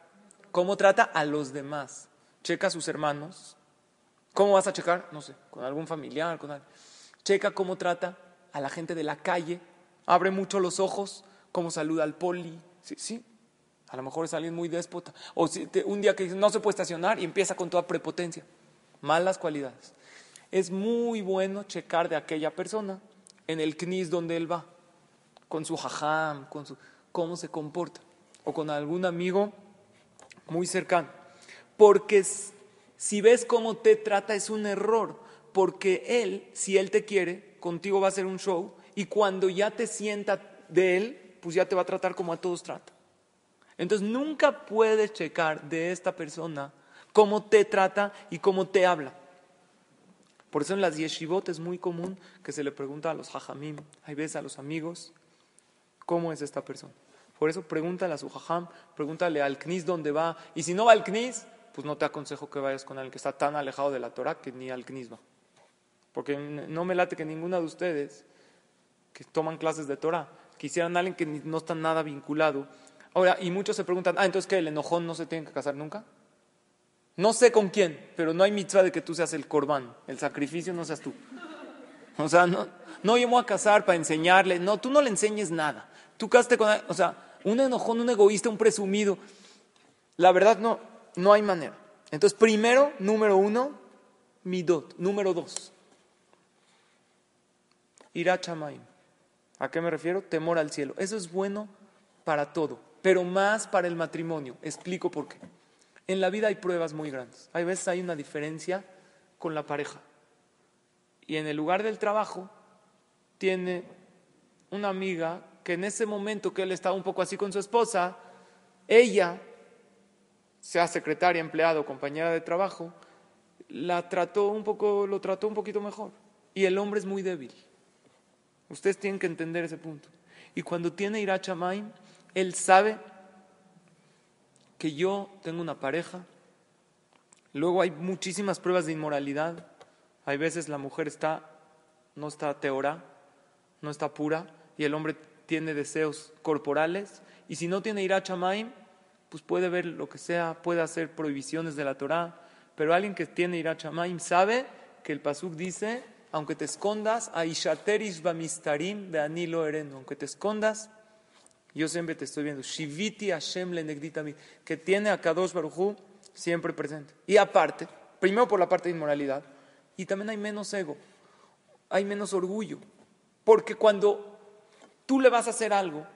[0.55, 2.07] ¿Cómo trata a los demás?
[2.45, 3.57] Checa a sus hermanos.
[4.35, 5.09] ¿Cómo vas a checar?
[5.11, 6.71] No sé, con algún familiar, con alguien.
[7.25, 8.17] Checa cómo trata
[8.53, 9.59] a la gente de la calle.
[10.07, 12.57] Abre mucho los ojos, cómo saluda al poli.
[12.83, 13.25] Sí, sí.
[13.89, 15.13] A lo mejor es alguien muy déspota.
[15.35, 18.45] O si un día que no se puede estacionar y empieza con toda prepotencia.
[19.01, 19.93] Malas cualidades.
[20.53, 23.01] Es muy bueno checar de aquella persona
[23.49, 24.65] en el knis donde él va,
[25.49, 26.77] con su jajam, con su,
[27.11, 28.01] cómo se comporta.
[28.45, 29.53] O con algún amigo
[30.47, 31.09] muy cercano.
[31.77, 32.25] Porque
[32.97, 35.19] si ves cómo te trata es un error,
[35.53, 39.71] porque él, si él te quiere, contigo va a hacer un show y cuando ya
[39.71, 42.93] te sienta de él, pues ya te va a tratar como a todos trata.
[43.77, 46.73] Entonces nunca puedes checar de esta persona
[47.13, 49.13] cómo te trata y cómo te habla.
[50.51, 53.77] Por eso en las yeshivot es muy común que se le pregunta a los hajamim,
[54.05, 55.13] hay veces a los amigos,
[56.07, 56.93] ¿cómo es esta persona?
[57.45, 60.35] Por eso pregúntale a su jajam, pregúntale al knis dónde va.
[60.55, 63.19] Y si no va al knis, pues no te aconsejo que vayas con alguien que
[63.19, 65.19] está tan alejado de la Torah que ni al knis va.
[66.15, 68.25] Porque no me late que ninguna de ustedes
[69.13, 70.27] que toman clases de Torah
[70.57, 72.67] quisieran a alguien que no está nada vinculado.
[73.13, 75.75] Ahora, y muchos se preguntan, ah, entonces que el enojón no se tiene que casar
[75.75, 76.03] nunca.
[77.17, 80.19] No sé con quién, pero no hay mitzvah de que tú seas el corbán, el
[80.19, 81.13] sacrificio no seas tú.
[82.17, 82.69] O sea, no,
[83.03, 85.91] no yo a casar para enseñarle, no, tú no le enseñes nada.
[86.17, 89.19] Tú casaste con, o sea, un enojón, un egoísta, un presumido.
[90.17, 90.81] La verdad no,
[91.17, 91.77] no hay manera.
[92.11, 93.73] Entonces, primero, número uno,
[94.45, 94.95] midot.
[94.99, 95.73] Número dos,
[98.13, 98.41] irá
[99.59, 100.23] ¿A qué me refiero?
[100.23, 100.95] Temor al cielo.
[100.99, 101.69] Eso es bueno
[102.25, 104.57] para todo, pero más para el matrimonio.
[104.63, 105.39] Explico por qué.
[106.07, 107.49] En la vida hay pruebas muy grandes.
[107.53, 108.85] Hay veces hay una diferencia
[109.39, 110.01] con la pareja.
[111.27, 112.51] Y en el lugar del trabajo
[113.39, 113.85] tiene
[114.71, 118.17] una amiga que en ese momento que él estaba un poco así con su esposa,
[118.87, 119.41] ella,
[120.61, 122.93] sea secretaria, empleado, compañera de trabajo,
[123.69, 126.13] la trató un poco, lo trató un poquito mejor.
[126.53, 127.53] Y el hombre es muy débil.
[128.69, 130.09] Ustedes tienen que entender ese punto.
[130.55, 131.91] Y cuando tiene Irachamaim,
[132.35, 132.99] él sabe
[134.79, 136.25] que yo tengo una pareja.
[137.55, 139.67] Luego hay muchísimas pruebas de inmoralidad.
[140.27, 141.51] Hay veces la mujer está,
[142.15, 143.03] no está teora,
[143.81, 144.47] no está pura,
[144.77, 148.71] y el hombre tiene deseos corporales y si no tiene ira chamaim,
[149.29, 152.41] pues puede ver lo que sea, puede hacer prohibiciones de la Torah,
[152.77, 154.67] pero alguien que tiene ira chamaim sabe
[155.03, 160.91] que el pasuk dice, aunque te escondas, aishaterish bamistarim de anilo ereno, aunque te escondas,
[161.75, 164.25] yo siempre te estoy viendo, shiviti Hashem le
[164.65, 165.97] que tiene a Kadosh Baruchu
[166.33, 167.13] siempre presente.
[167.27, 167.89] Y aparte,
[168.21, 169.45] primero por la parte de inmoralidad,
[169.97, 170.97] y también hay menos ego,
[171.89, 172.79] hay menos orgullo,
[173.45, 174.34] porque cuando
[175.07, 176.07] tú le vas a hacer algo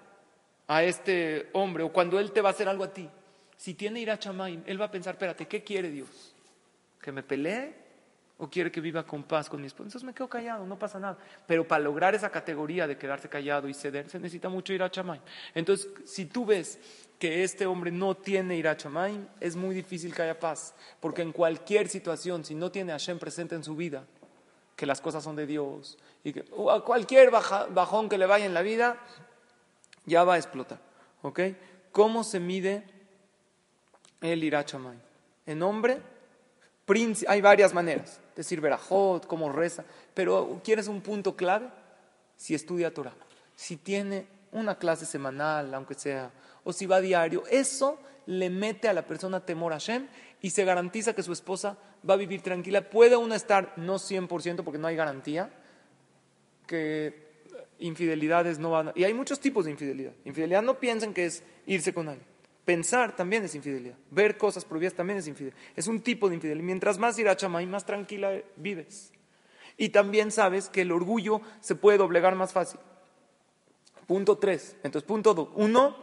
[0.67, 3.09] a este hombre o cuando él te va a hacer algo a ti,
[3.57, 6.35] si tiene ira chamaim, él va a pensar, espérate, ¿qué quiere Dios?
[7.01, 7.75] ¿Que me pelee?
[8.41, 9.89] ¿O quiere que viva con paz con mi esposa?
[9.89, 11.19] Entonces me quedo callado, no pasa nada.
[11.45, 15.21] Pero para lograr esa categoría de quedarse callado y ceder, se necesita mucho ira chamaim.
[15.57, 16.79] Entonces, si tú ves
[17.19, 20.73] que este hombre no tiene ira chamaim, es muy difícil que haya paz.
[21.01, 24.05] Porque en cualquier situación, si no tiene a Hashem presente en su vida,
[24.79, 28.55] que las cosas son de Dios, y que a cualquier bajón que le vaya en
[28.55, 28.97] la vida,
[30.07, 30.79] ya va a explotar.
[31.23, 31.41] ¿Ok?
[31.91, 32.85] ¿Cómo se mide
[34.21, 34.97] el irachamay?
[35.47, 36.01] En hombre,
[37.27, 38.21] hay varias maneras.
[38.37, 39.85] Decir verajot, cómo reza.
[40.15, 41.69] Pero ¿quieres un punto clave?
[42.37, 43.15] Si estudia Torah.
[43.57, 46.31] Si tiene una clase semanal, aunque sea,
[46.63, 50.07] o si va a diario, eso le mete a la persona temor a Hashem
[50.41, 51.79] y se garantiza que su esposa
[52.09, 52.91] va a vivir tranquila.
[52.91, 55.51] Puede uno estar, no 100% porque no hay garantía,
[56.67, 57.29] que
[57.79, 58.93] infidelidades no van a...
[58.95, 60.13] Y hay muchos tipos de infidelidad.
[60.25, 62.27] Infidelidad no piensen que es irse con alguien.
[62.65, 63.97] Pensar también es infidelidad.
[64.11, 65.59] Ver cosas prohibidas también es infidelidad.
[65.75, 66.65] Es un tipo de infidelidad.
[66.65, 67.25] Mientras más y
[67.67, 69.13] más tranquila vives.
[69.77, 72.81] Y también sabes que el orgullo se puede doblegar más fácil.
[74.07, 74.77] Punto tres.
[74.83, 75.49] Entonces, punto dos.
[75.55, 75.97] Uno,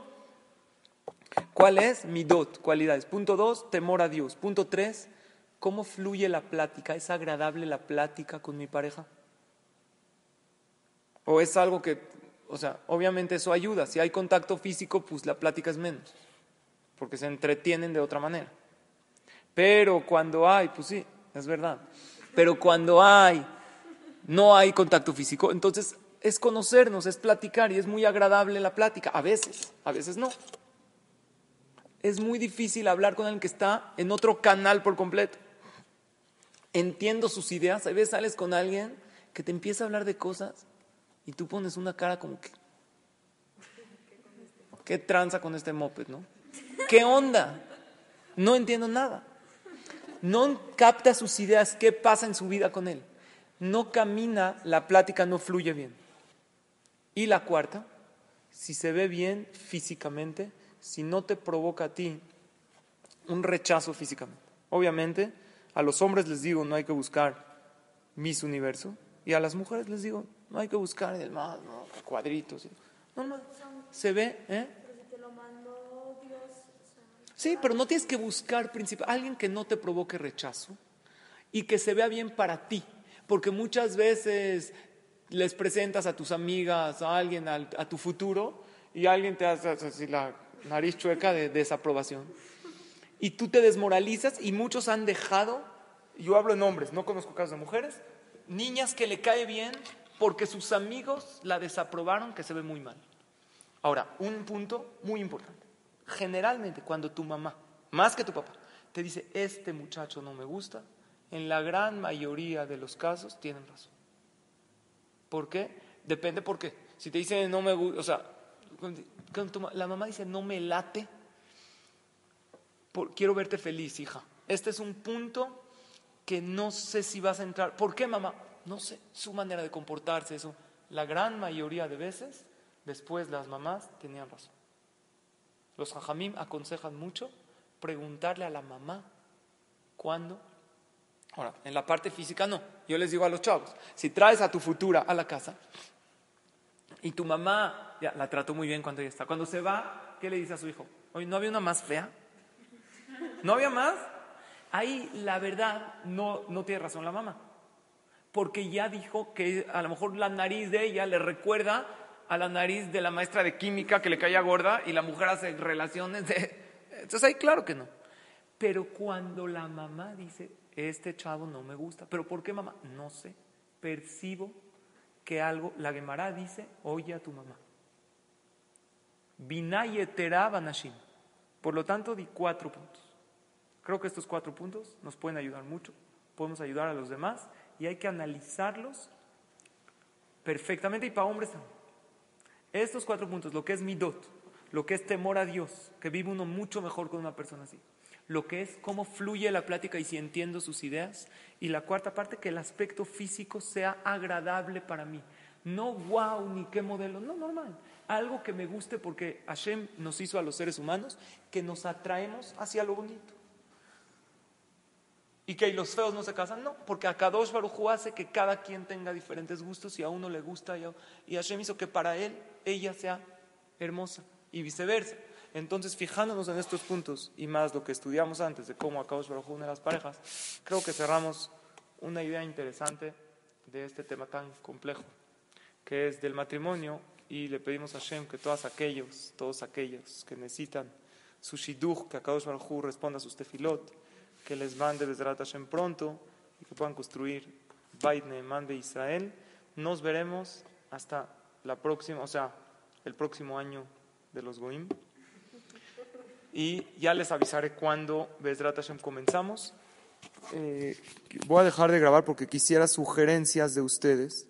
[1.56, 2.06] ¿cuál es?
[2.06, 3.06] Mi dot, cualidades.
[3.06, 4.36] Punto dos, temor a Dios.
[4.36, 5.08] Punto tres,
[5.58, 6.94] ¿cómo fluye la plática?
[6.94, 9.08] ¿Es agradable la plática con mi pareja?
[11.24, 12.00] ¿O es algo que,
[12.48, 13.88] o sea, obviamente eso ayuda.
[13.88, 16.14] Si hay contacto físico, pues la plática es menos.
[17.00, 18.52] Porque se entretienen de otra manera.
[19.56, 21.04] Pero cuando hay, pues sí,
[21.34, 21.80] es verdad.
[22.36, 23.44] Pero cuando hay
[24.28, 25.52] no hay contacto físico.
[25.52, 29.10] Entonces es conocernos, es platicar y es muy agradable la plática.
[29.12, 30.30] A veces, a veces no.
[32.06, 35.40] Es muy difícil hablar con alguien que está en otro canal por completo.
[36.72, 37.88] Entiendo sus ideas.
[37.88, 38.96] A veces sales con alguien
[39.34, 40.54] que te empieza a hablar de cosas
[41.26, 42.52] y tú pones una cara como que...
[44.84, 46.24] ¿Qué tranza con este moped, no?
[46.88, 47.64] ¿Qué onda?
[48.36, 49.24] No entiendo nada.
[50.22, 53.02] No capta sus ideas, qué pasa en su vida con él
[53.60, 55.94] no camina, la plática no fluye bien.
[57.14, 57.86] Y la cuarta,
[58.52, 60.52] si se ve bien físicamente,
[60.86, 62.20] si no te provoca a ti
[63.28, 64.42] un rechazo físicamente.
[64.70, 65.34] Obviamente,
[65.74, 67.44] a los hombres les digo, no hay que buscar
[68.16, 71.86] mis universo, y a las mujeres les digo, no hay que buscar el más, no,
[72.04, 72.68] cuadritos.
[73.16, 73.42] No, no,
[73.90, 74.68] se ve, ¿eh?
[77.34, 80.78] Sí, pero no tienes que buscar principal, alguien que no te provoque rechazo
[81.52, 82.84] y que se vea bien para ti
[83.28, 84.74] porque muchas veces
[85.30, 88.64] les presentas a tus amigas, a alguien, a, tu futuro,
[88.94, 90.34] y alguien te hace así la
[90.66, 92.26] nariz chueca de desaprobación.
[93.20, 95.64] Y tú te desmoralizas y muchos han dejado,
[96.18, 98.02] yo hablo en hombres, no conozco casos de mujeres,
[98.48, 99.72] niñas que le cae bien
[100.20, 102.98] porque sus amigos la desaprobaron que se ve muy mal.
[103.82, 105.66] Ahora, un punto muy importante.
[106.08, 107.56] Generalmente cuando tu mamá,
[107.92, 108.52] más que tu papá,
[108.92, 110.84] te dice, este muchacho no me gusta,
[111.32, 113.92] en la gran mayoría de los casos tienen razón.
[115.30, 115.70] ¿Por qué?
[116.06, 116.74] Depende por qué.
[116.98, 118.35] Si te dicen no me gusta, o sea,
[119.74, 121.08] la mamá dice no me late,
[123.16, 124.24] quiero verte feliz, hija.
[124.48, 125.64] Este es un punto
[126.26, 127.76] que no sé si vas a entrar.
[127.76, 128.34] ¿Por qué, mamá?
[128.66, 130.56] No sé, su manera de comportarse, eso.
[130.90, 132.46] La gran mayoría de veces,
[132.86, 134.52] después las mamás tenían razón.
[135.78, 137.30] Los hajamim aconsejan mucho
[137.80, 139.04] preguntarle a la mamá
[139.98, 140.40] cuándo
[141.36, 142.62] Ahora, en la parte física no.
[142.88, 145.56] Yo les digo a los chavos, si traes a tu futura a la casa
[147.06, 150.28] y tu mamá, ya la trató muy bien cuando ella está, cuando se va, ¿qué
[150.28, 150.88] le dice a su hijo?
[151.14, 152.10] Oye, ¿no había una más fea?
[153.44, 153.94] ¿No había más?
[154.72, 157.38] Ahí la verdad no, no tiene razón la mamá.
[158.32, 161.86] Porque ya dijo que a lo mejor la nariz de ella le recuerda
[162.28, 165.30] a la nariz de la maestra de química que le caía gorda y la mujer
[165.30, 166.60] hace relaciones de...
[166.90, 167.88] Entonces ahí claro que no.
[168.58, 172.08] Pero cuando la mamá dice, este chavo no me gusta.
[172.10, 172.74] ¿Pero por qué mamá?
[172.96, 173.36] No sé.
[173.80, 174.65] Percibo
[175.26, 177.56] que algo, la Gemara dice, oye a tu mamá.
[179.38, 180.50] Binayetera.
[181.60, 183.04] Por lo tanto, di cuatro puntos.
[183.84, 185.94] Creo que estos cuatro puntos nos pueden ayudar mucho.
[186.36, 187.48] Podemos ayudar a los demás
[187.80, 189.10] y hay que analizarlos
[190.44, 191.52] perfectamente y para hombres.
[192.72, 194.28] Estos cuatro puntos, lo que es mi dot,
[194.72, 197.80] lo que es temor a Dios, que vive uno mucho mejor con una persona así
[198.28, 201.28] lo que es cómo fluye la plática y si entiendo sus ideas.
[201.60, 205.22] Y la cuarta parte, que el aspecto físico sea agradable para mí.
[205.64, 207.78] No wow ni qué modelo, no normal.
[208.08, 211.18] Algo que me guste porque Hashem nos hizo a los seres humanos
[211.50, 213.34] que nos atraemos hacia lo bonito.
[215.48, 218.64] Y que los feos no se casan, no, porque a Kadosh Baruj hace que cada
[218.64, 220.76] quien tenga diferentes gustos y a uno le gusta
[221.28, 223.20] y Hashem hizo que para él ella sea
[223.80, 225.16] hermosa y viceversa.
[225.56, 229.52] Entonces, fijándonos en estos puntos y más lo que estudiamos antes de cómo acabamos Baruj
[229.52, 231.50] une las parejas, creo que cerramos
[232.02, 233.14] una idea interesante
[233.68, 235.02] de este tema tan complejo,
[235.86, 237.00] que es del matrimonio,
[237.30, 240.92] y le pedimos a Hashem que todos aquellos, todos aquellos que necesitan
[241.40, 243.94] su shidduch, que Akadosh Baruj responda a sus tefilot,
[244.44, 246.20] que les mande desde Hashem pronto
[246.62, 247.62] y que puedan construir
[248.02, 249.34] Bait Neeman de Israel.
[249.78, 251.30] Nos veremos hasta
[251.64, 252.54] la próxima, o sea,
[253.06, 253.86] el próximo año
[254.34, 254.90] de los Goim
[256.56, 259.74] y ya les avisaré cuándo Bezrat Hashem comenzamos.
[260.54, 260.98] Eh,
[261.48, 264.48] voy a dejar de grabar porque quisiera sugerencias de ustedes